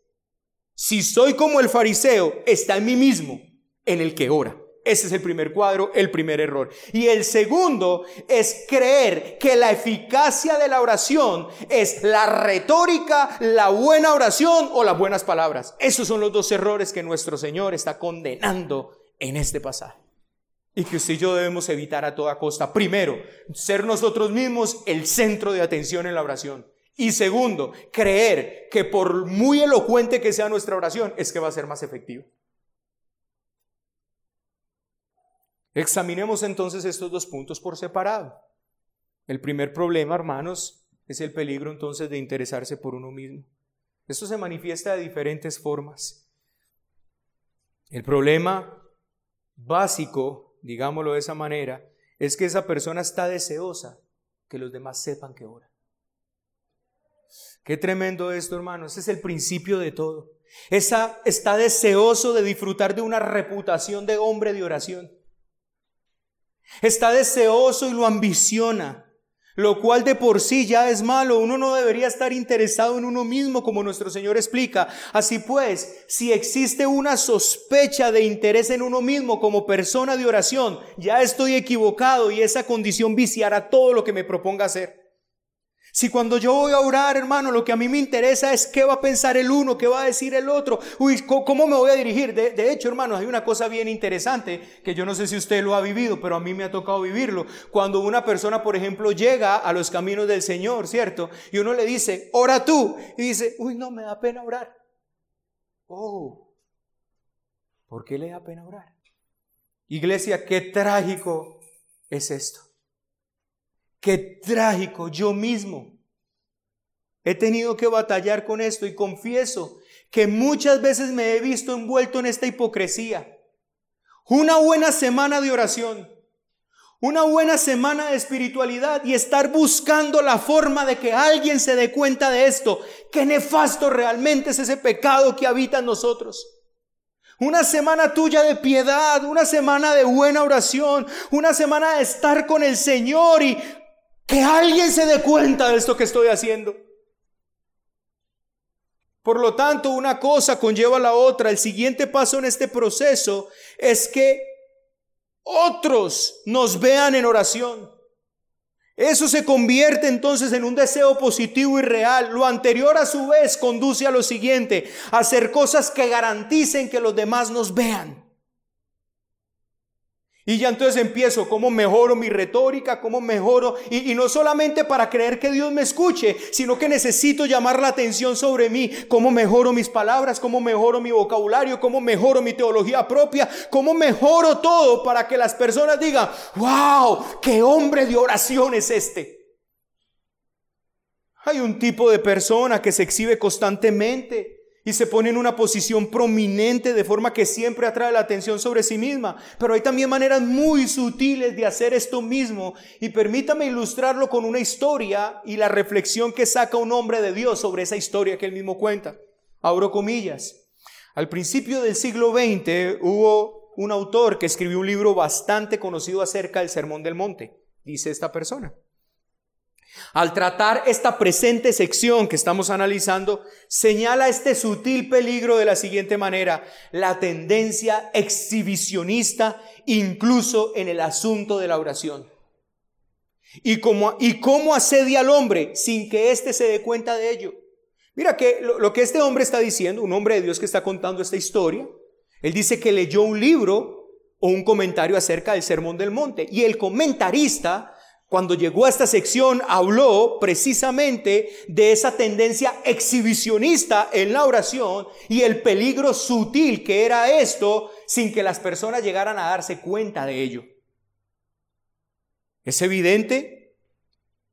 [0.74, 3.40] si soy como el fariseo, está en mí mismo,
[3.86, 4.60] en el que ora.
[4.88, 6.70] Ese es el primer cuadro, el primer error.
[6.94, 13.68] Y el segundo es creer que la eficacia de la oración es la retórica, la
[13.68, 15.74] buena oración o las buenas palabras.
[15.78, 19.98] Esos son los dos errores que nuestro Señor está condenando en este pasaje.
[20.74, 22.72] Y que usted y yo debemos evitar a toda costa.
[22.72, 23.18] Primero,
[23.52, 26.66] ser nosotros mismos el centro de atención en la oración.
[26.96, 31.52] Y segundo, creer que por muy elocuente que sea nuestra oración, es que va a
[31.52, 32.24] ser más efectivo.
[35.78, 38.36] Examinemos entonces estos dos puntos por separado.
[39.28, 43.44] El primer problema, hermanos, es el peligro entonces de interesarse por uno mismo.
[44.08, 46.28] Esto se manifiesta de diferentes formas.
[47.90, 48.82] El problema
[49.54, 51.88] básico, digámoslo de esa manera,
[52.18, 54.00] es que esa persona está deseosa
[54.48, 55.70] que los demás sepan que ora.
[57.62, 58.92] Qué tremendo esto, hermanos.
[58.92, 60.32] Ese es el principio de todo.
[60.70, 65.17] Esa está deseoso de disfrutar de una reputación de hombre de oración.
[66.82, 69.06] Está deseoso y lo ambiciona,
[69.56, 71.38] lo cual de por sí ya es malo.
[71.38, 74.88] Uno no debería estar interesado en uno mismo, como nuestro Señor explica.
[75.12, 80.78] Así pues, si existe una sospecha de interés en uno mismo como persona de oración,
[80.96, 84.97] ya estoy equivocado y esa condición viciará todo lo que me proponga hacer.
[85.98, 88.84] Si cuando yo voy a orar, hermano, lo que a mí me interesa es qué
[88.84, 91.90] va a pensar el uno, qué va a decir el otro, uy, ¿cómo me voy
[91.90, 92.32] a dirigir?
[92.34, 95.74] De, hecho, hermano, hay una cosa bien interesante que yo no sé si usted lo
[95.74, 97.46] ha vivido, pero a mí me ha tocado vivirlo.
[97.72, 101.30] Cuando una persona, por ejemplo, llega a los caminos del Señor, ¿cierto?
[101.50, 104.72] Y uno le dice, ora tú, y dice, uy, no, me da pena orar.
[105.88, 106.48] Oh,
[107.88, 108.94] ¿por qué le da pena orar?
[109.88, 111.58] Iglesia, qué trágico
[112.08, 112.67] es esto.
[114.00, 115.98] Qué trágico, yo mismo
[117.24, 119.78] he tenido que batallar con esto y confieso
[120.10, 123.36] que muchas veces me he visto envuelto en esta hipocresía.
[124.24, 126.08] Una buena semana de oración,
[127.00, 131.92] una buena semana de espiritualidad y estar buscando la forma de que alguien se dé
[131.92, 132.80] cuenta de esto.
[133.12, 136.58] Qué nefasto realmente es ese pecado que habita en nosotros.
[137.40, 142.64] Una semana tuya de piedad, una semana de buena oración, una semana de estar con
[142.64, 143.56] el Señor y
[144.28, 146.76] que alguien se dé cuenta de esto que estoy haciendo.
[149.22, 151.48] Por lo tanto, una cosa conlleva a la otra.
[151.48, 154.42] El siguiente paso en este proceso es que
[155.42, 157.90] otros nos vean en oración.
[158.96, 162.30] Eso se convierte entonces en un deseo positivo y real.
[162.30, 167.00] Lo anterior a su vez conduce a lo siguiente, a hacer cosas que garanticen que
[167.00, 168.27] los demás nos vean.
[170.48, 173.02] Y ya entonces empiezo, ¿cómo mejoro mi retórica?
[173.02, 173.76] ¿Cómo mejoro?
[173.90, 178.34] Y, no solamente para creer que Dios me escuche, sino que necesito llamar la atención
[178.34, 178.90] sobre mí.
[179.08, 180.40] ¿Cómo mejoro mis palabras?
[180.40, 181.78] ¿Cómo mejoro mi vocabulario?
[181.78, 183.46] ¿Cómo mejoro mi teología propia?
[183.68, 189.58] ¿Cómo mejoro todo para que las personas digan, wow, qué hombre de oración es este?
[191.44, 194.57] Hay un tipo de persona que se exhibe constantemente
[194.88, 198.82] y se pone en una posición prominente de forma que siempre atrae la atención sobre
[198.82, 199.36] sí misma.
[199.58, 204.60] Pero hay también maneras muy sutiles de hacer esto mismo y permítame ilustrarlo con una
[204.60, 208.52] historia y la reflexión que saca un hombre de Dios sobre esa historia que él
[208.52, 209.18] mismo cuenta.
[209.60, 210.70] Abro comillas.
[211.14, 216.60] Al principio del siglo XX hubo un autor que escribió un libro bastante conocido acerca
[216.60, 218.72] del Sermón del Monte, dice esta persona.
[220.12, 226.16] Al tratar esta presente sección que estamos analizando, señala este sutil peligro de la siguiente
[226.16, 232.30] manera, la tendencia exhibicionista incluso en el asunto de la oración.
[233.62, 237.54] Y cómo, y cómo asedia al hombre sin que éste se dé cuenta de ello.
[238.14, 240.82] Mira que lo, lo que este hombre está diciendo, un hombre de Dios que está
[240.82, 241.88] contando esta historia,
[242.42, 243.98] él dice que leyó un libro
[244.40, 246.46] o un comentario acerca del Sermón del Monte.
[246.50, 247.94] Y el comentarista
[248.28, 255.42] cuando llegó a esta sección, habló precisamente de esa tendencia exhibicionista en la oración y
[255.42, 260.42] el peligro sutil que era esto sin que las personas llegaran a darse cuenta de
[260.42, 260.64] ello.
[262.64, 263.76] Es evidente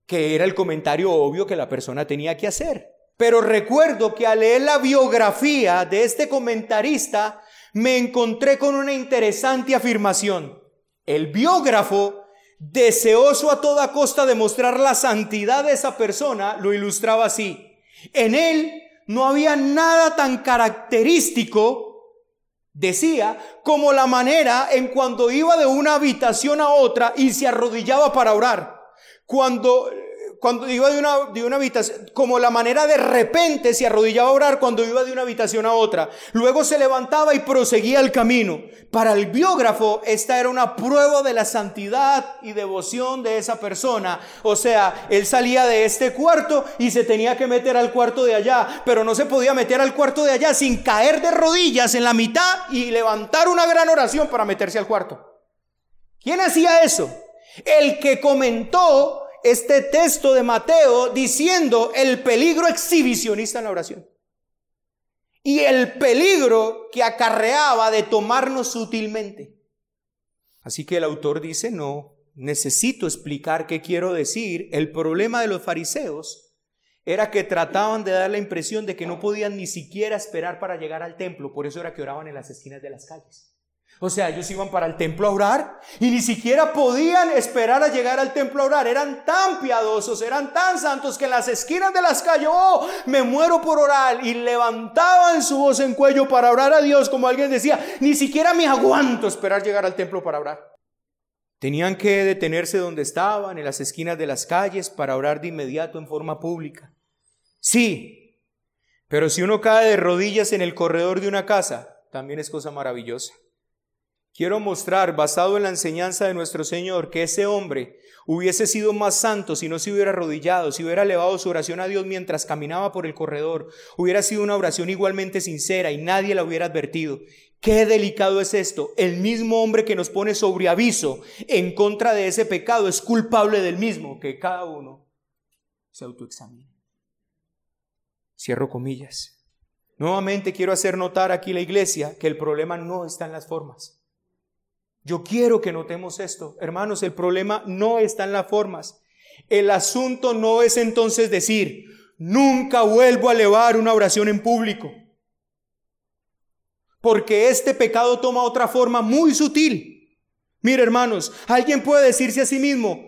[0.06, 2.92] que era el comentario obvio que la persona tenía que hacer.
[3.18, 7.42] Pero recuerdo que al leer la biografía de este comentarista,
[7.74, 10.62] me encontré con una interesante afirmación.
[11.06, 12.25] El biógrafo
[12.60, 17.80] deseoso a toda costa de mostrar la santidad de esa persona, lo ilustraba así.
[18.13, 21.96] En él no había nada tan característico,
[22.74, 28.12] decía, como la manera en cuando iba de una habitación a otra y se arrodillaba
[28.12, 28.82] para orar.
[29.26, 29.89] Cuando
[30.45, 34.31] cuando iba de una, de una habitación, como la manera de repente se arrodillaba a
[34.31, 36.08] orar cuando iba de una habitación a otra.
[36.34, 38.62] Luego se levantaba y proseguía el camino.
[38.91, 44.19] Para el biógrafo, esta era una prueba de la santidad y devoción de esa persona.
[44.43, 48.36] O sea, él salía de este cuarto y se tenía que meter al cuarto de
[48.36, 52.03] allá, pero no se podía meter al cuarto de allá sin caer de rodillas en
[52.03, 55.41] la mitad y levantar una gran oración para meterse al cuarto.
[56.21, 57.10] ¿Quién hacía eso?
[57.65, 64.10] El que comentó este texto de Mateo diciendo el peligro exhibicionista en la oración.
[65.43, 69.55] Y el peligro que acarreaba de tomarnos sutilmente.
[70.63, 74.67] Así que el autor dice, no, necesito explicar qué quiero decir.
[74.71, 76.55] El problema de los fariseos
[77.05, 80.77] era que trataban de dar la impresión de que no podían ni siquiera esperar para
[80.77, 81.53] llegar al templo.
[81.53, 83.55] Por eso era que oraban en las esquinas de las calles.
[83.99, 87.88] O sea, ellos iban para el templo a orar y ni siquiera podían esperar a
[87.88, 88.88] llegar al templo a orar.
[88.88, 93.23] Eran tan piadosos, eran tan santos que en las esquinas de las calles, oh, me
[93.23, 94.25] muero por orar.
[94.25, 98.53] Y levantaban su voz en cuello para orar a Dios, como alguien decía, ni siquiera
[98.53, 100.75] me aguanto esperar llegar al templo para orar.
[101.60, 105.97] Tenían que detenerse donde estaban, en las esquinas de las calles, para orar de inmediato
[105.97, 106.91] en forma pública.
[107.62, 108.41] Sí,
[109.08, 112.71] pero si uno cae de rodillas en el corredor de una casa, también es cosa
[112.71, 113.34] maravillosa.
[114.36, 119.15] Quiero mostrar, basado en la enseñanza de nuestro Señor, que ese hombre hubiese sido más
[119.15, 122.91] santo si no se hubiera arrodillado, si hubiera elevado su oración a Dios mientras caminaba
[122.91, 123.69] por el corredor.
[123.95, 127.21] Hubiera sido una oración igualmente sincera y nadie la hubiera advertido.
[127.62, 128.91] Qué delicado es esto.
[128.98, 133.62] El mismo hombre que nos pone sobre aviso en contra de ese pecado es culpable
[133.62, 134.19] del mismo.
[134.19, 135.08] Que cada uno
[135.91, 136.69] se autoexamine.
[138.38, 139.45] Cierro comillas.
[139.98, 144.02] Nuevamente quiero hacer notar aquí la iglesia que el problema no está en las formas.
[145.06, 146.58] Yo quiero que notemos esto.
[146.60, 149.02] Hermanos, el problema no está en las formas.
[149.50, 151.86] El asunto no es entonces decir,
[152.18, 154.91] nunca vuelvo a elevar una oración en público.
[157.02, 160.18] Porque este pecado toma otra forma muy sutil.
[160.62, 163.00] Mire, hermanos, alguien puede decirse a sí mismo,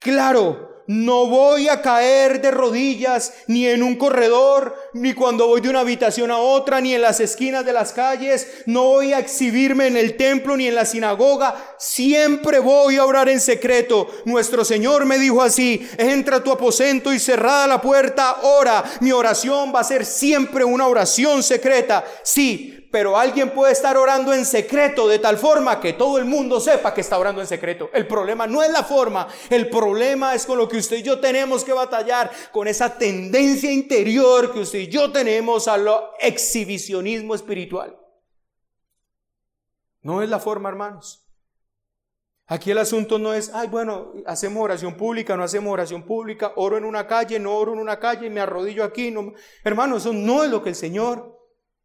[0.00, 5.68] claro, no voy a caer de rodillas ni en un corredor, ni cuando voy de
[5.68, 8.48] una habitación a otra, ni en las esquinas de las calles.
[8.66, 11.76] No voy a exhibirme en el templo ni en la sinagoga.
[11.78, 14.08] Siempre voy a orar en secreto.
[14.24, 18.82] Nuestro Señor me dijo así, entra a tu aposento y cerrada la puerta, ora.
[18.98, 22.04] Mi oración va a ser siempre una oración secreta.
[22.24, 26.60] Sí, pero alguien puede estar orando en secreto de tal forma que todo el mundo
[26.60, 27.88] sepa que está orando en secreto.
[27.92, 31.20] El problema no es la forma, el problema es con lo que usted y yo
[31.20, 37.34] tenemos que batallar, con esa tendencia interior que usted y yo tenemos a lo exhibicionismo
[37.34, 37.96] espiritual.
[40.02, 41.26] No es la forma, hermanos.
[42.46, 46.76] Aquí el asunto no es, ay, bueno, hacemos oración pública, no hacemos oración pública, oro
[46.76, 49.12] en una calle, no oro en una calle, me arrodillo aquí.
[49.12, 49.34] No.
[49.62, 51.39] Hermano, eso no es lo que el Señor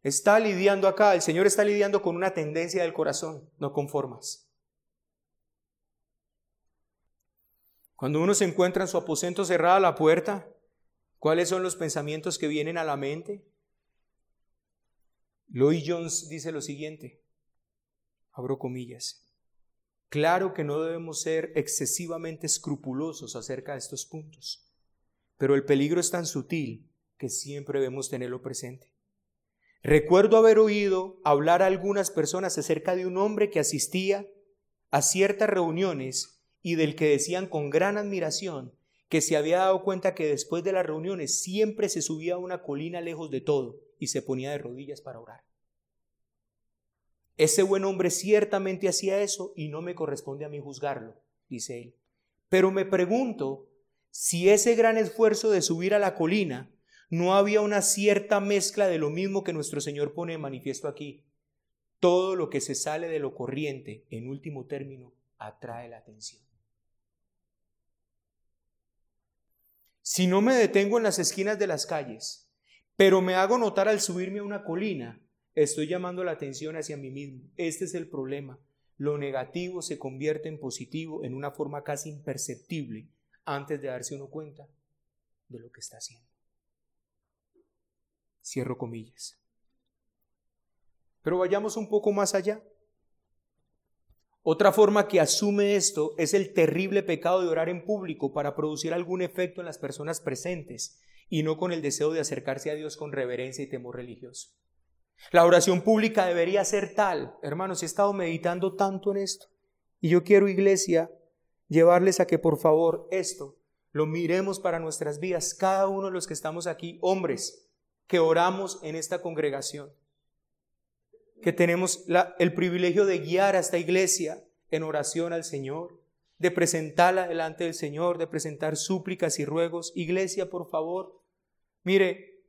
[0.08, 4.48] está lidiando acá, el Señor está lidiando con una tendencia del corazón, no con formas.
[7.96, 10.48] Cuando uno se encuentra en su aposento cerrada la puerta,
[11.18, 13.44] ¿cuáles son los pensamientos que vienen a la mente?
[15.48, 17.24] Lloyd Jones dice lo siguiente,
[18.30, 19.26] abro comillas,
[20.08, 24.70] claro que no debemos ser excesivamente escrupulosos acerca de estos puntos,
[25.36, 28.95] pero el peligro es tan sutil que siempre debemos tenerlo presente.
[29.86, 34.26] Recuerdo haber oído hablar a algunas personas acerca de un hombre que asistía
[34.90, 38.72] a ciertas reuniones y del que decían con gran admiración
[39.08, 42.64] que se había dado cuenta que después de las reuniones siempre se subía a una
[42.64, 45.44] colina lejos de todo y se ponía de rodillas para orar.
[47.36, 51.14] Ese buen hombre ciertamente hacía eso y no me corresponde a mí juzgarlo,
[51.48, 51.94] dice él.
[52.48, 53.68] Pero me pregunto
[54.10, 56.75] si ese gran esfuerzo de subir a la colina
[57.08, 61.24] no había una cierta mezcla de lo mismo que nuestro Señor pone en manifiesto aquí.
[62.00, 66.42] Todo lo que se sale de lo corriente, en último término, atrae la atención.
[70.02, 72.48] Si no me detengo en las esquinas de las calles,
[72.96, 75.20] pero me hago notar al subirme a una colina,
[75.54, 77.50] estoy llamando la atención hacia mí mismo.
[77.56, 78.58] Este es el problema.
[78.98, 83.08] Lo negativo se convierte en positivo en una forma casi imperceptible
[83.44, 84.66] antes de darse uno cuenta
[85.48, 86.35] de lo que está haciendo.
[88.46, 89.36] Cierro comillas.
[91.22, 92.62] Pero vayamos un poco más allá.
[94.42, 98.94] Otra forma que asume esto es el terrible pecado de orar en público para producir
[98.94, 102.96] algún efecto en las personas presentes y no con el deseo de acercarse a Dios
[102.96, 104.50] con reverencia y temor religioso.
[105.32, 109.48] La oración pública debería ser tal, hermanos, he estado meditando tanto en esto
[110.00, 111.10] y yo quiero, iglesia,
[111.66, 113.58] llevarles a que por favor esto
[113.90, 117.65] lo miremos para nuestras vidas, cada uno de los que estamos aquí, hombres,
[118.06, 119.90] que oramos en esta congregación
[121.42, 122.04] que tenemos
[122.38, 126.00] el privilegio de guiar a esta iglesia en oración al Señor,
[126.38, 129.92] de presentarla delante del Señor, de presentar súplicas y ruegos.
[129.94, 131.20] Iglesia, por favor,
[131.82, 132.40] mire,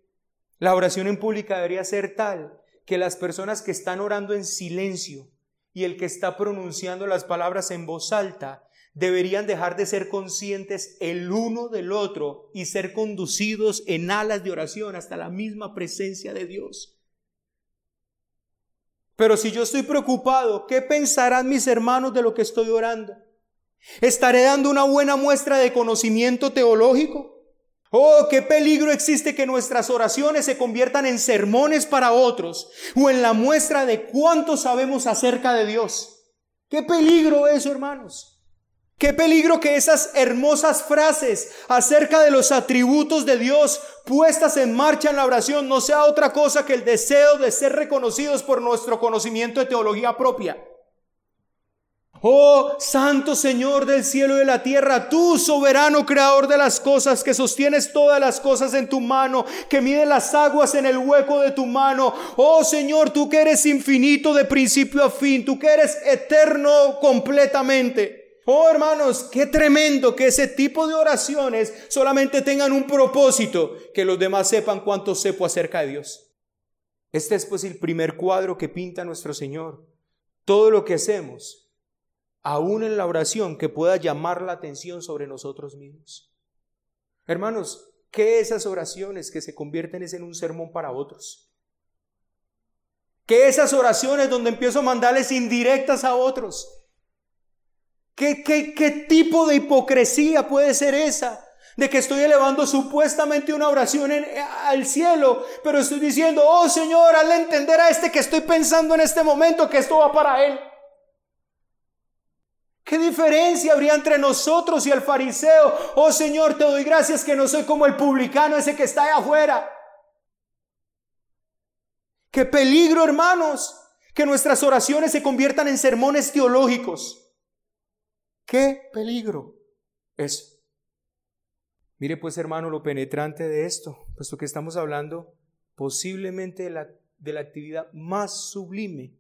[0.60, 5.28] la oración en pública debería ser tal que las personas que están orando en silencio
[5.74, 8.67] y el que está pronunciando las palabras en voz alta
[8.98, 14.52] deberían dejar de ser conscientes el uno del otro y ser conducidos en alas de
[14.52, 16.98] oración hasta la misma presencia de Dios.
[19.16, 23.14] Pero si yo estoy preocupado, ¿qué pensarán mis hermanos de lo que estoy orando?
[24.02, 27.36] ¿Estaré dando una buena muestra de conocimiento teológico?
[27.92, 33.22] Oh, qué peligro existe que nuestras oraciones se conviertan en sermones para otros o en
[33.22, 36.34] la muestra de cuánto sabemos acerca de Dios.
[36.68, 38.37] Qué peligro eso, hermanos.
[38.98, 45.12] Qué peligro que esas hermosas frases acerca de los atributos de Dios puestas en marcha
[45.12, 49.00] en la oración no sea otra cosa que el deseo de ser reconocidos por nuestro
[49.00, 50.58] conocimiento de teología propia.
[52.22, 57.24] Oh, Santo Señor del cielo y de la tierra, tú soberano creador de las cosas,
[57.24, 61.42] que sostienes todas las cosas en tu mano, que mide las aguas en el hueco
[61.42, 62.12] de tu mano.
[62.38, 68.17] Oh Señor, tú que eres infinito de principio a fin, tú que eres eterno completamente.
[68.50, 74.18] Oh hermanos, qué tremendo que ese tipo de oraciones solamente tengan un propósito, que los
[74.18, 76.32] demás sepan cuánto sepo acerca de Dios.
[77.12, 79.86] Este es pues el primer cuadro que pinta nuestro Señor.
[80.46, 81.70] Todo lo que hacemos,
[82.42, 86.34] aún en la oración, que pueda llamar la atención sobre nosotros mismos.
[87.26, 91.52] Hermanos, ¿qué esas oraciones que se convierten en un sermón para otros?
[93.26, 96.77] ¿Qué esas oraciones donde empiezo a mandarles indirectas a otros?
[98.18, 101.44] ¿Qué, qué, tipo de hipocresía puede ser esa?
[101.76, 104.12] de que estoy elevando supuestamente una oración
[104.64, 109.02] al cielo, pero estoy diciendo, oh Señor, hazle entender a este que estoy pensando en
[109.02, 110.60] este momento que esto va para él.
[112.84, 115.78] ¿Qué diferencia habría entre nosotros y el fariseo?
[115.98, 119.12] Oh Señor, te doy gracias que no soy como el publicano ese que está ahí
[119.16, 119.72] afuera.
[122.32, 123.80] Qué peligro, hermanos,
[124.16, 127.27] que nuestras oraciones se conviertan en sermones teológicos.
[128.48, 129.60] ¡Qué peligro
[130.16, 130.64] es!
[132.00, 135.36] Mire pues hermano lo penetrante de esto, puesto que estamos hablando
[135.76, 139.18] posiblemente de la, de la actividad más sublime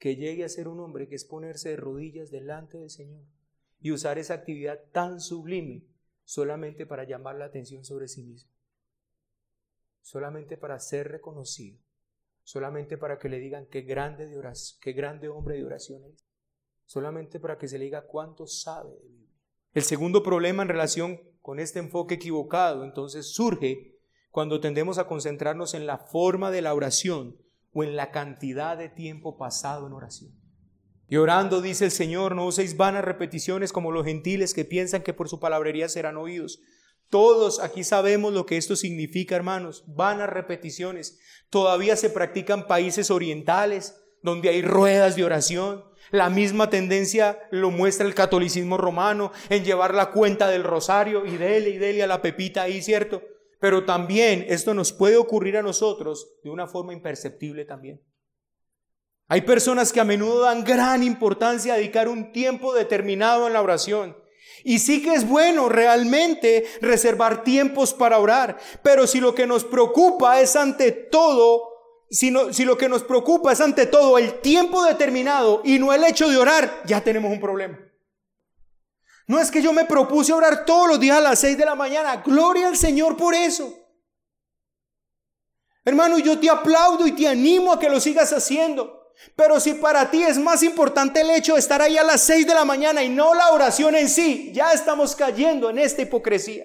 [0.00, 3.22] que llegue a ser un hombre, que es ponerse de rodillas delante del Señor
[3.80, 5.84] y usar esa actividad tan sublime
[6.24, 8.50] solamente para llamar la atención sobre sí mismo,
[10.00, 11.78] solamente para ser reconocido,
[12.42, 16.29] solamente para que le digan qué grande, de oración, qué grande hombre de oración es
[16.90, 18.90] solamente para que se le diga cuánto sabe.
[19.74, 24.00] El segundo problema en relación con este enfoque equivocado entonces surge
[24.32, 27.36] cuando tendemos a concentrarnos en la forma de la oración
[27.72, 30.32] o en la cantidad de tiempo pasado en oración.
[31.06, 35.14] Y orando, dice el Señor, no uséis vanas repeticiones como los gentiles que piensan que
[35.14, 36.58] por su palabrería serán oídos.
[37.08, 39.84] Todos aquí sabemos lo que esto significa, hermanos.
[39.86, 41.20] Van a repeticiones.
[41.50, 45.84] Todavía se practican países orientales donde hay ruedas de oración.
[46.10, 51.36] La misma tendencia lo muestra el catolicismo romano en llevar la cuenta del rosario y
[51.36, 53.22] dele y dele a la pepita ahí, ¿cierto?
[53.60, 58.02] Pero también esto nos puede ocurrir a nosotros de una forma imperceptible también.
[59.28, 63.62] Hay personas que a menudo dan gran importancia a dedicar un tiempo determinado en la
[63.62, 64.16] oración.
[64.64, 69.64] Y sí que es bueno realmente reservar tiempos para orar, pero si lo que nos
[69.64, 71.69] preocupa es ante todo
[72.10, 76.28] si, lo que nos preocupa es ante todo el tiempo determinado y no el hecho
[76.28, 77.78] de orar, ya tenemos un problema.
[79.28, 81.76] No es que yo me propuse orar todos los días a las 6 de la
[81.76, 82.16] mañana.
[82.16, 83.72] Gloria al Señor por eso.
[85.84, 89.12] Hermano, yo te aplaudo y te animo a que lo sigas haciendo.
[89.36, 92.44] Pero si para ti es más importante el hecho de estar ahí a las 6
[92.44, 96.64] de la mañana y no la oración en sí, ya estamos cayendo en esta hipocresía.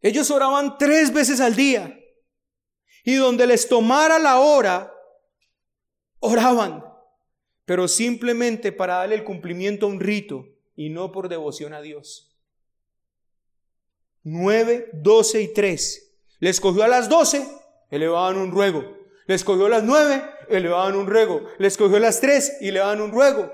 [0.00, 1.97] Ellos oraban tres veces al día
[3.08, 4.92] y donde les tomara la hora,
[6.20, 6.84] oraban,
[7.64, 10.44] pero simplemente para darle el cumplimiento a un rito
[10.76, 12.38] y no por devoción a Dios.
[14.24, 16.18] 9, 12 y 3.
[16.40, 17.48] Les cogió a las 12,
[17.90, 18.84] elevaban un ruego.
[19.26, 21.46] Les cogió a las 9, elevaban un ruego.
[21.56, 23.50] Les cogió a las 3 y elevaban un ruego.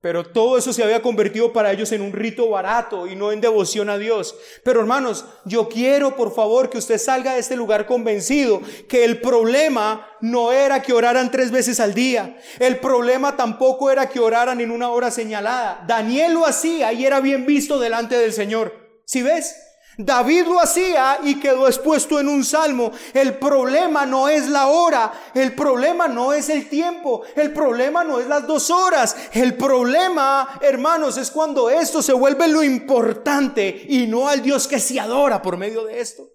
[0.00, 3.40] Pero todo eso se había convertido para ellos en un rito barato y no en
[3.40, 4.36] devoción a Dios.
[4.62, 9.20] Pero hermanos, yo quiero por favor que usted salga de este lugar convencido que el
[9.20, 12.36] problema no era que oraran tres veces al día.
[12.60, 15.84] El problema tampoco era que oraran en una hora señalada.
[15.88, 19.02] Daniel lo hacía y era bien visto delante del Señor.
[19.04, 19.56] ¿Sí ves?
[20.00, 22.92] David lo hacía y quedó expuesto en un salmo.
[23.12, 28.20] El problema no es la hora, el problema no es el tiempo, el problema no
[28.20, 29.16] es las dos horas.
[29.32, 34.78] El problema, hermanos, es cuando esto se vuelve lo importante y no al Dios que
[34.78, 36.28] se adora por medio de esto.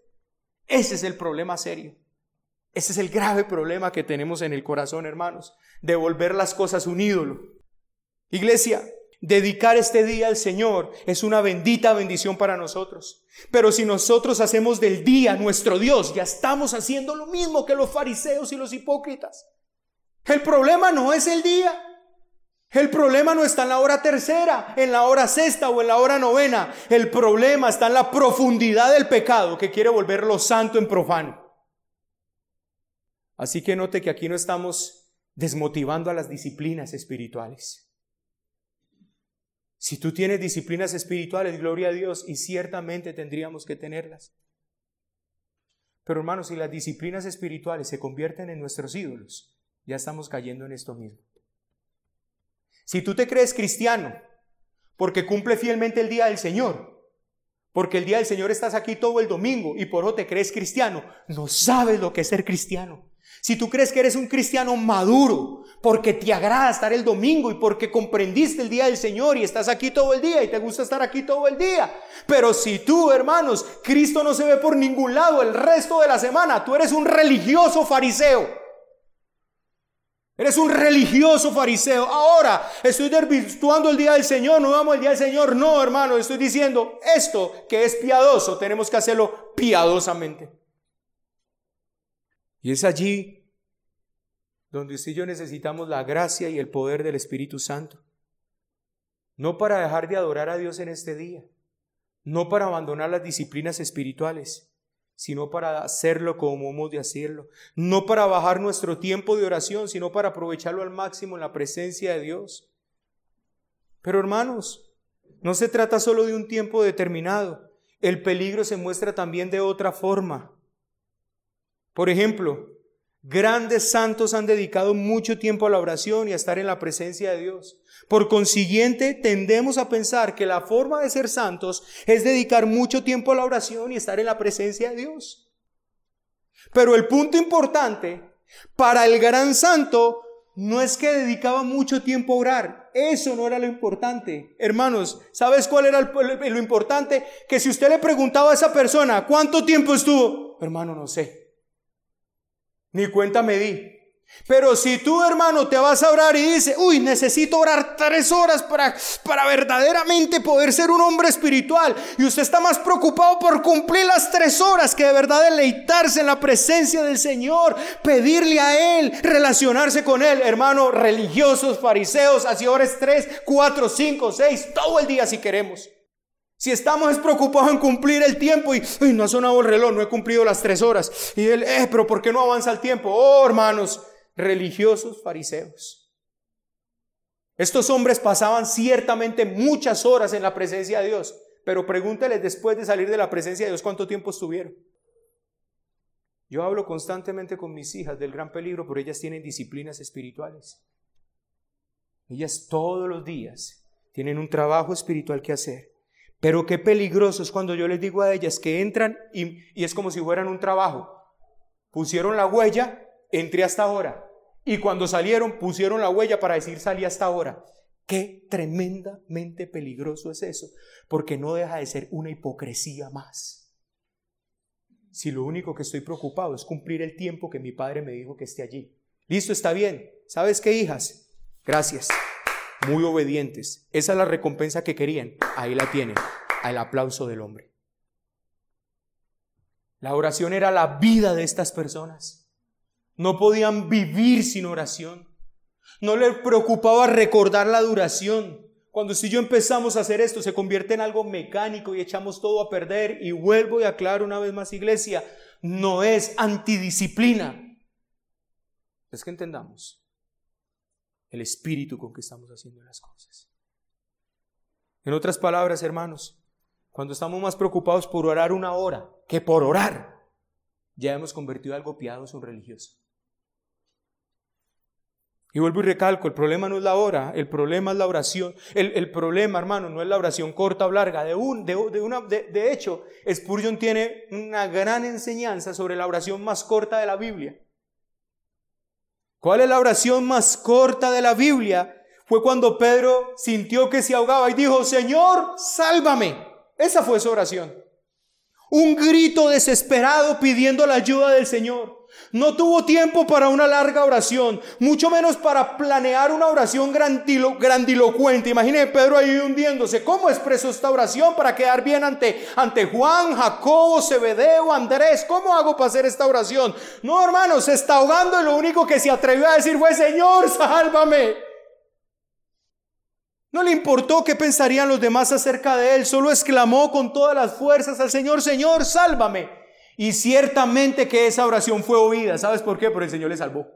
[0.67, 1.95] Ese es el problema serio.
[2.73, 6.85] Ese es el grave problema que tenemos en el corazón, hermanos, de volver las cosas
[6.85, 7.39] un ídolo.
[8.29, 8.83] Iglesia,
[9.25, 13.23] Dedicar este día al Señor es una bendita bendición para nosotros.
[13.51, 17.89] Pero si nosotros hacemos del día nuestro Dios, ya estamos haciendo lo mismo que los
[17.89, 19.47] fariseos y los hipócritas.
[20.25, 21.71] El problema no es el día.
[22.69, 25.99] El problema no está en la hora tercera, en la hora sexta o en la
[25.99, 26.73] hora novena.
[26.89, 31.41] El problema está en la profundidad del pecado que quiere volverlo santo en profano.
[33.37, 37.92] Así que note que aquí no estamos desmotivando a las disciplinas espirituales.
[39.83, 44.33] Si tú tienes disciplinas espirituales, gloria a Dios, y ciertamente tendríamos que tenerlas.
[46.05, 50.71] Pero hermanos, si las disciplinas espirituales se convierten en nuestros ídolos, ya estamos cayendo en
[50.71, 51.19] esto mismo.
[52.85, 54.15] Si tú te crees cristiano
[54.95, 57.05] porque cumple fielmente el día del Señor,
[57.73, 60.53] porque el día del Señor estás aquí todo el domingo y por eso te crees
[60.53, 63.12] cristiano, no sabes lo que es ser cristiano.
[63.41, 67.55] Si tú crees que eres un cristiano maduro, porque te agrada estar el domingo y
[67.55, 70.83] porque comprendiste el día del Señor y estás aquí todo el día y te gusta
[70.83, 71.93] estar aquí todo el día.
[72.25, 76.17] Pero si tú, hermanos, Cristo no se ve por ningún lado el resto de la
[76.17, 78.47] semana, tú eres un religioso fariseo.
[80.37, 82.05] Eres un religioso fariseo.
[82.05, 85.53] Ahora estoy desvirtuando el día del Señor, no vamos el día del Señor.
[85.53, 90.62] No, hermano, estoy diciendo esto que es piadoso, tenemos que hacerlo piadosamente.
[92.63, 93.45] Y es allí
[94.71, 98.01] donde usted y yo necesitamos la gracia y el poder del Espíritu Santo.
[99.35, 101.43] No para dejar de adorar a Dios en este día,
[102.23, 104.71] no para abandonar las disciplinas espirituales,
[105.15, 110.11] sino para hacerlo como hemos de hacerlo, no para bajar nuestro tiempo de oración, sino
[110.11, 112.71] para aprovecharlo al máximo en la presencia de Dios.
[114.01, 114.95] Pero hermanos,
[115.41, 119.91] no se trata solo de un tiempo determinado, el peligro se muestra también de otra
[119.91, 120.52] forma.
[121.93, 122.73] Por ejemplo,
[123.25, 127.31] Grandes santos han dedicado mucho tiempo a la oración y a estar en la presencia
[127.31, 127.79] de Dios.
[128.09, 133.31] Por consiguiente, tendemos a pensar que la forma de ser santos es dedicar mucho tiempo
[133.31, 135.49] a la oración y estar en la presencia de Dios.
[136.73, 138.21] Pero el punto importante
[138.75, 140.19] para el gran santo
[140.57, 142.91] no es que dedicaba mucho tiempo a orar.
[142.93, 144.53] Eso no era lo importante.
[144.59, 147.23] Hermanos, ¿sabes cuál era lo importante?
[147.47, 150.57] Que si usted le preguntaba a esa persona, ¿cuánto tiempo estuvo?
[150.59, 151.42] Hermano, no sé
[152.93, 153.93] ni cuenta me di.
[154.47, 158.63] Pero si tú, hermano, te vas a orar y dices, uy, necesito orar tres horas
[158.63, 164.05] para, para verdaderamente poder ser un hombre espiritual, y usted está más preocupado por cumplir
[164.05, 169.13] las tres horas que de verdad deleitarse en la presencia del Señor, pedirle a Él,
[169.21, 175.27] relacionarse con Él, hermano, religiosos, fariseos, así ores tres, cuatro, cinco, seis, todo el día
[175.27, 175.89] si queremos.
[176.63, 180.07] Si estamos preocupados en cumplir el tiempo y no ha sonado el reloj, no he
[180.07, 181.33] cumplido las tres horas.
[181.35, 183.09] Y él, eh, pero ¿por qué no avanza el tiempo?
[183.13, 184.01] Oh, hermanos,
[184.37, 186.09] religiosos fariseos.
[187.57, 192.85] Estos hombres pasaban ciertamente muchas horas en la presencia de Dios, pero pregúnteles después de
[192.85, 194.73] salir de la presencia de Dios cuánto tiempo estuvieron.
[196.47, 200.81] Yo hablo constantemente con mis hijas del gran peligro, pero ellas tienen disciplinas espirituales.
[202.29, 205.92] Ellas todos los días tienen un trabajo espiritual que hacer.
[206.43, 210.11] Pero qué peligroso es cuando yo les digo a ellas que entran y, es como
[210.11, 211.09] si fueran un trabajo.
[211.89, 214.29] Pusieron la huella, entré hasta ahora.
[214.65, 217.63] Y cuando salieron, pusieron la huella para decir salí hasta ahora.
[218.05, 220.67] Qué tremendamente peligroso es eso,
[221.07, 223.73] porque no deja de ser una hipocresía más.
[225.11, 228.35] Si lo único que estoy preocupado es cumplir el tiempo que mi padre me dijo
[228.35, 228.93] que esté allí.
[229.27, 230.11] Listo, está bien.
[230.27, 231.25] ¿Sabes qué, hijas?
[231.63, 232.09] Gracias
[232.87, 233.87] muy obedientes.
[233.91, 235.35] Esa es la recompensa que querían.
[235.55, 236.15] Ahí la tienen,
[236.61, 237.71] al aplauso del hombre.
[239.99, 242.49] La oración era la vida de estas personas.
[243.15, 245.29] No podían vivir sin oración.
[246.01, 248.67] No les preocupaba recordar la duración.
[248.91, 252.61] Cuando si yo empezamos a hacer esto, se convierte en algo mecánico y echamos todo
[252.61, 253.19] a perder.
[253.21, 255.23] Y vuelvo y aclaro una vez más, iglesia,
[255.61, 257.59] no es antidisciplina.
[259.11, 260.02] Es que entendamos
[261.33, 263.49] el espíritu con que estamos haciendo las cosas.
[265.03, 266.39] En otras palabras, hermanos,
[266.91, 270.13] cuando estamos más preocupados por orar una hora que por orar,
[270.95, 272.99] ya hemos convertido algo piadoso en religioso.
[275.53, 278.53] Y vuelvo y recalco, el problema no es la hora, el problema es la oración.
[278.75, 281.23] El, problema, hermano, no es la oración corta o larga.
[281.23, 286.43] De, un, de, una, de, de hecho, Spurgeon tiene una gran enseñanza sobre la oración
[286.43, 287.59] más corta de la Biblia.
[289.43, 292.01] ¿Cuál es la oración más corta de la Biblia?
[292.27, 296.47] Fue cuando Pedro sintió que se ahogaba y dijo, Señor, sálvame.
[296.77, 297.75] Esa fue su oración.
[298.71, 302.02] Un grito desesperado pidiendo la ayuda del Señor.
[302.33, 308.49] No tuvo tiempo para una larga oración, mucho menos para planear una oración grandilocuente.
[308.49, 310.03] Imagine Pedro ahí hundiéndose.
[310.03, 315.23] ¿Cómo expreso esta oración para quedar bien ante, ante Juan, Jacobo, Zebedeo, Andrés?
[315.27, 316.73] ¿Cómo hago para hacer esta oración?
[317.03, 320.49] No, hermano, se está ahogando y lo único que se atrevió a decir fue, Señor,
[320.49, 321.35] sálvame.
[323.51, 327.53] No le importó qué pensarían los demás acerca de él, solo exclamó con todas las
[327.53, 329.62] fuerzas al Señor, Señor, sálvame.
[329.97, 332.37] Y ciertamente que esa oración fue oída.
[332.37, 332.89] ¿Sabes por qué?
[332.89, 333.67] Porque el Señor le salvó.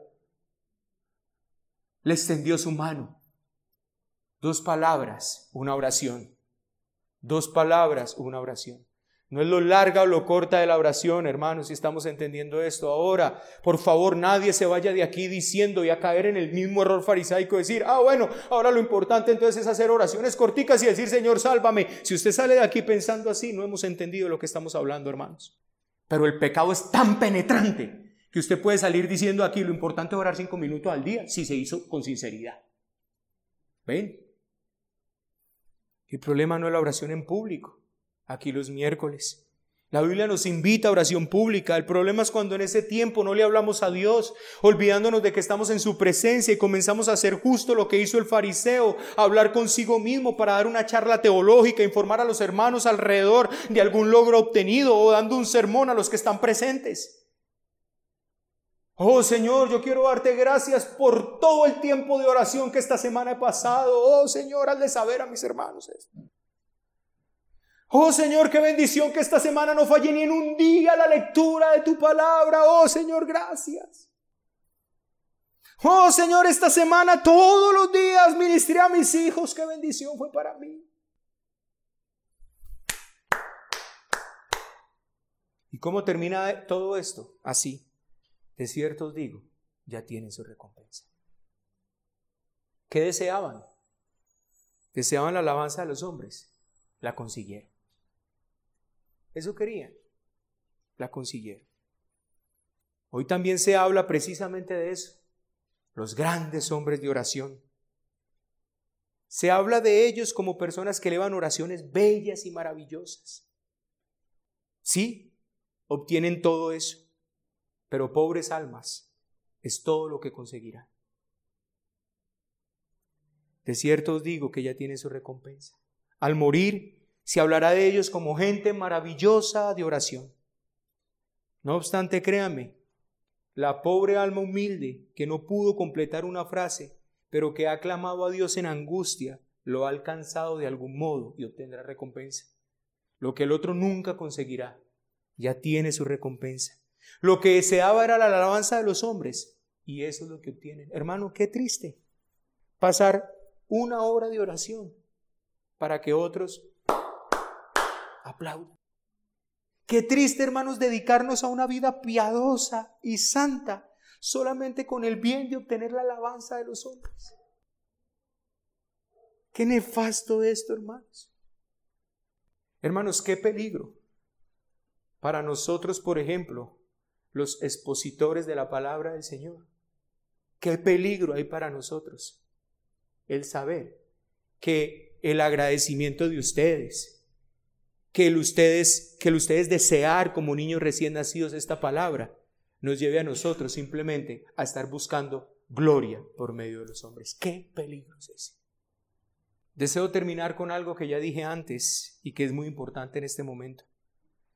[2.02, 3.20] Le extendió su mano.
[4.40, 6.36] Dos palabras, una oración.
[7.20, 8.88] Dos palabras, una oración.
[9.30, 12.88] No es lo larga o lo corta de la oración, hermanos, si estamos entendiendo esto.
[12.88, 16.80] Ahora, por favor, nadie se vaya de aquí diciendo y a caer en el mismo
[16.80, 21.08] error farisaico, decir, ah, bueno, ahora lo importante entonces es hacer oraciones corticas y decir,
[21.08, 21.88] Señor, sálvame.
[22.04, 25.58] Si usted sale de aquí pensando así, no hemos entendido lo que estamos hablando, hermanos.
[26.08, 30.18] Pero el pecado es tan penetrante que usted puede salir diciendo aquí, lo importante es
[30.18, 32.60] orar cinco minutos al día, si se hizo con sinceridad.
[33.86, 34.20] ¿Ven?
[36.08, 37.80] El problema no es la oración en público,
[38.26, 39.47] aquí los miércoles.
[39.90, 41.74] La Biblia nos invita a oración pública.
[41.76, 45.40] El problema es cuando en ese tiempo no le hablamos a Dios, olvidándonos de que
[45.40, 49.50] estamos en su presencia y comenzamos a hacer justo lo que hizo el fariseo, hablar
[49.50, 54.38] consigo mismo para dar una charla teológica, informar a los hermanos alrededor de algún logro
[54.38, 57.24] obtenido o dando un sermón a los que están presentes.
[58.94, 63.30] Oh Señor, yo quiero darte gracias por todo el tiempo de oración que esta semana
[63.30, 63.92] he pasado.
[63.94, 65.88] Oh Señor, hazle saber a mis hermanos.
[67.90, 71.72] Oh Señor, qué bendición que esta semana no falle ni en un día la lectura
[71.72, 72.64] de tu palabra.
[72.64, 74.10] Oh Señor, gracias.
[75.82, 79.54] Oh Señor, esta semana todos los días ministré a mis hijos.
[79.54, 80.84] Qué bendición fue para mí.
[85.70, 87.38] ¿Y cómo termina todo esto?
[87.42, 87.86] Así.
[88.56, 89.44] De cierto os digo,
[89.86, 91.04] ya tienen su recompensa.
[92.88, 93.64] ¿Qué deseaban?
[94.92, 96.52] Deseaban la alabanza de los hombres.
[97.00, 97.77] La consiguieron.
[99.38, 99.94] Eso querían.
[100.96, 101.64] La consiguieron.
[103.10, 105.12] Hoy también se habla precisamente de eso.
[105.94, 107.62] Los grandes hombres de oración.
[109.28, 113.48] Se habla de ellos como personas que elevan oraciones bellas y maravillosas.
[114.82, 115.38] Sí,
[115.86, 116.98] obtienen todo eso,
[117.88, 119.14] pero pobres almas
[119.62, 120.88] es todo lo que conseguirán.
[123.64, 125.78] De cierto os digo que ya tiene su recompensa.
[126.18, 126.97] Al morir,
[127.28, 130.32] se hablará de ellos como gente maravillosa de oración.
[131.62, 132.74] No obstante, créame,
[133.52, 136.96] la pobre alma humilde que no pudo completar una frase,
[137.28, 141.44] pero que ha clamado a Dios en angustia, lo ha alcanzado de algún modo y
[141.44, 142.46] obtendrá recompensa.
[143.18, 144.80] Lo que el otro nunca conseguirá,
[145.36, 146.80] ya tiene su recompensa.
[147.20, 150.88] Lo que deseaba era la alabanza de los hombres, y eso es lo que obtienen.
[150.94, 151.98] Hermano, qué triste
[152.78, 153.30] pasar
[153.66, 154.94] una hora de oración
[155.76, 156.64] para que otros
[158.38, 158.78] aplaudan.
[159.86, 165.56] Qué triste, hermanos, dedicarnos a una vida piadosa y santa solamente con el bien de
[165.56, 167.34] obtener la alabanza de los hombres.
[169.52, 171.32] Qué nefasto esto, hermanos.
[172.80, 173.94] Hermanos, qué peligro
[175.20, 176.78] para nosotros, por ejemplo,
[177.32, 179.66] los expositores de la palabra del Señor.
[180.60, 182.44] Qué peligro hay para nosotros
[183.26, 184.00] el saber
[184.60, 187.17] que el agradecimiento de ustedes,
[188.18, 192.36] que el ustedes, que el ustedes desear como niños recién nacidos esta palabra,
[192.80, 197.36] nos lleve a nosotros simplemente a estar buscando gloria por medio de los hombres.
[197.38, 198.52] ¿Qué peligro es ese?
[199.76, 203.44] Deseo terminar con algo que ya dije antes y que es muy importante en este
[203.44, 203.84] momento.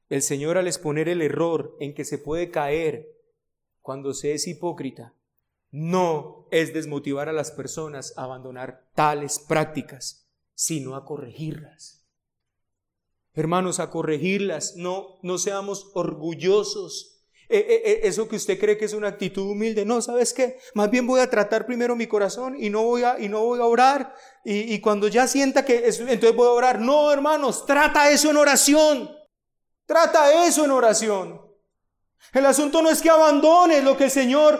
[0.09, 3.17] El Señor al exponer el error en que se puede caer
[3.81, 5.15] cuando se es hipócrita,
[5.71, 12.02] no es desmotivar a las personas a abandonar tales prácticas, sino a corregirlas.
[13.35, 17.12] Hermanos, a corregirlas, no, no seamos orgullosos
[17.55, 19.85] eh, eh, eh, eso que usted cree que es una actitud humilde.
[19.85, 20.59] No, ¿sabes qué?
[20.72, 23.61] Más bien voy a tratar primero mi corazón y no voy a, y no voy
[23.61, 24.14] a orar.
[24.43, 26.80] Y, cuando ya sienta que es, entonces voy a orar.
[26.80, 29.14] No, hermanos, trata eso en oración.
[29.85, 31.43] Trata eso en oración.
[32.33, 34.59] El asunto no es que abandones lo que el Señor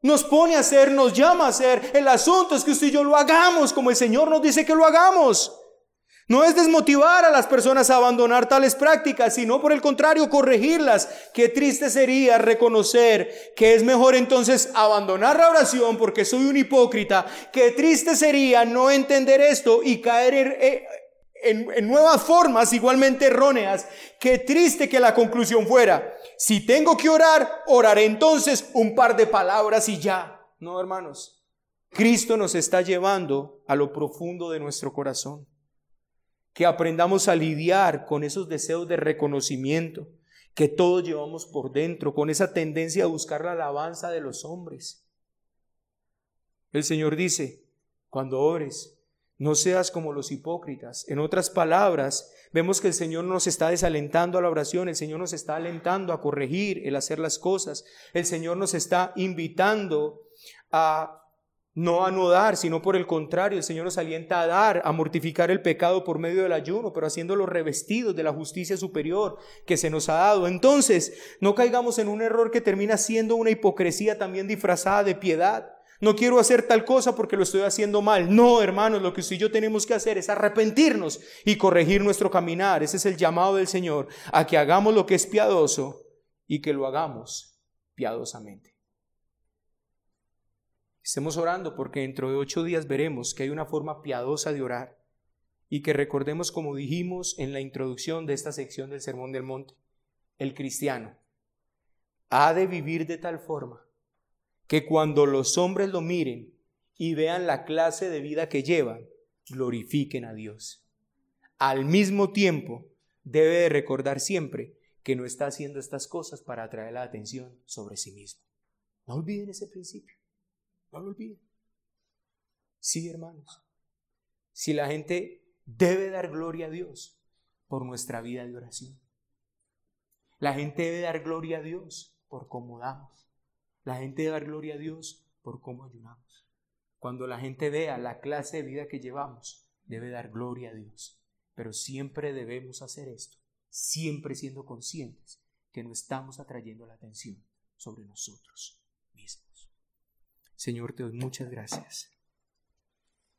[0.00, 1.90] nos pone a hacer, nos llama a hacer.
[1.92, 4.74] El asunto es que usted y yo lo hagamos como el Señor nos dice que
[4.74, 5.54] lo hagamos.
[6.28, 11.08] No es desmotivar a las personas a abandonar tales prácticas, sino por el contrario corregirlas.
[11.34, 17.26] Qué triste sería reconocer que es mejor entonces abandonar la oración porque soy un hipócrita.
[17.52, 20.86] Qué triste sería no entender esto y caer
[21.42, 23.86] en, en nuevas formas igualmente erróneas.
[24.20, 29.26] Qué triste que la conclusión fuera, si tengo que orar, oraré entonces un par de
[29.26, 30.40] palabras y ya.
[30.60, 31.44] No, hermanos.
[31.90, 35.46] Cristo nos está llevando a lo profundo de nuestro corazón
[36.52, 40.08] que aprendamos a lidiar con esos deseos de reconocimiento
[40.54, 45.06] que todos llevamos por dentro, con esa tendencia a buscar la alabanza de los hombres.
[46.72, 47.64] El Señor dice,
[48.10, 48.98] cuando ores,
[49.38, 51.08] no seas como los hipócritas.
[51.08, 55.18] En otras palabras, vemos que el Señor nos está desalentando a la oración, el Señor
[55.18, 60.20] nos está alentando a corregir el hacer las cosas, el Señor nos está invitando
[60.70, 61.21] a
[61.74, 64.92] no a no dar, sino por el contrario, el Señor nos alienta a dar, a
[64.92, 69.78] mortificar el pecado por medio del ayuno, pero haciéndolo revestidos de la justicia superior que
[69.78, 70.46] se nos ha dado.
[70.46, 75.70] Entonces, no caigamos en un error que termina siendo una hipocresía también disfrazada de piedad.
[76.02, 78.34] No quiero hacer tal cosa porque lo estoy haciendo mal.
[78.34, 82.30] No, hermanos, lo que usted y yo tenemos que hacer es arrepentirnos y corregir nuestro
[82.30, 82.82] caminar.
[82.82, 86.02] Ese es el llamado del Señor, a que hagamos lo que es piadoso
[86.46, 87.56] y que lo hagamos
[87.94, 88.71] piadosamente.
[91.02, 95.02] Estemos orando porque dentro de ocho días veremos que hay una forma piadosa de orar
[95.68, 99.74] y que recordemos como dijimos en la introducción de esta sección del Sermón del Monte,
[100.38, 101.16] el cristiano
[102.30, 103.84] ha de vivir de tal forma
[104.66, 106.54] que cuando los hombres lo miren
[106.96, 109.06] y vean la clase de vida que llevan,
[109.50, 110.86] glorifiquen a Dios.
[111.58, 112.86] Al mismo tiempo,
[113.24, 117.96] debe de recordar siempre que no está haciendo estas cosas para atraer la atención sobre
[117.96, 118.40] sí mismo.
[119.06, 120.21] No olviden ese principio.
[120.92, 121.40] No lo olviden.
[122.78, 123.62] Sí, hermanos.
[124.52, 127.18] Si la gente debe dar gloria a Dios
[127.66, 129.00] por nuestra vida de oración.
[130.38, 133.30] La gente debe dar gloria a Dios por cómo damos.
[133.84, 136.46] La gente debe dar gloria a Dios por cómo ayunamos.
[136.98, 141.20] Cuando la gente vea la clase de vida que llevamos, debe dar gloria a Dios.
[141.54, 143.38] Pero siempre debemos hacer esto,
[143.68, 147.42] siempre siendo conscientes que no estamos atrayendo la atención
[147.76, 148.80] sobre nosotros
[149.14, 149.51] mismos.
[150.62, 152.11] Señor, te doy muchas gracias.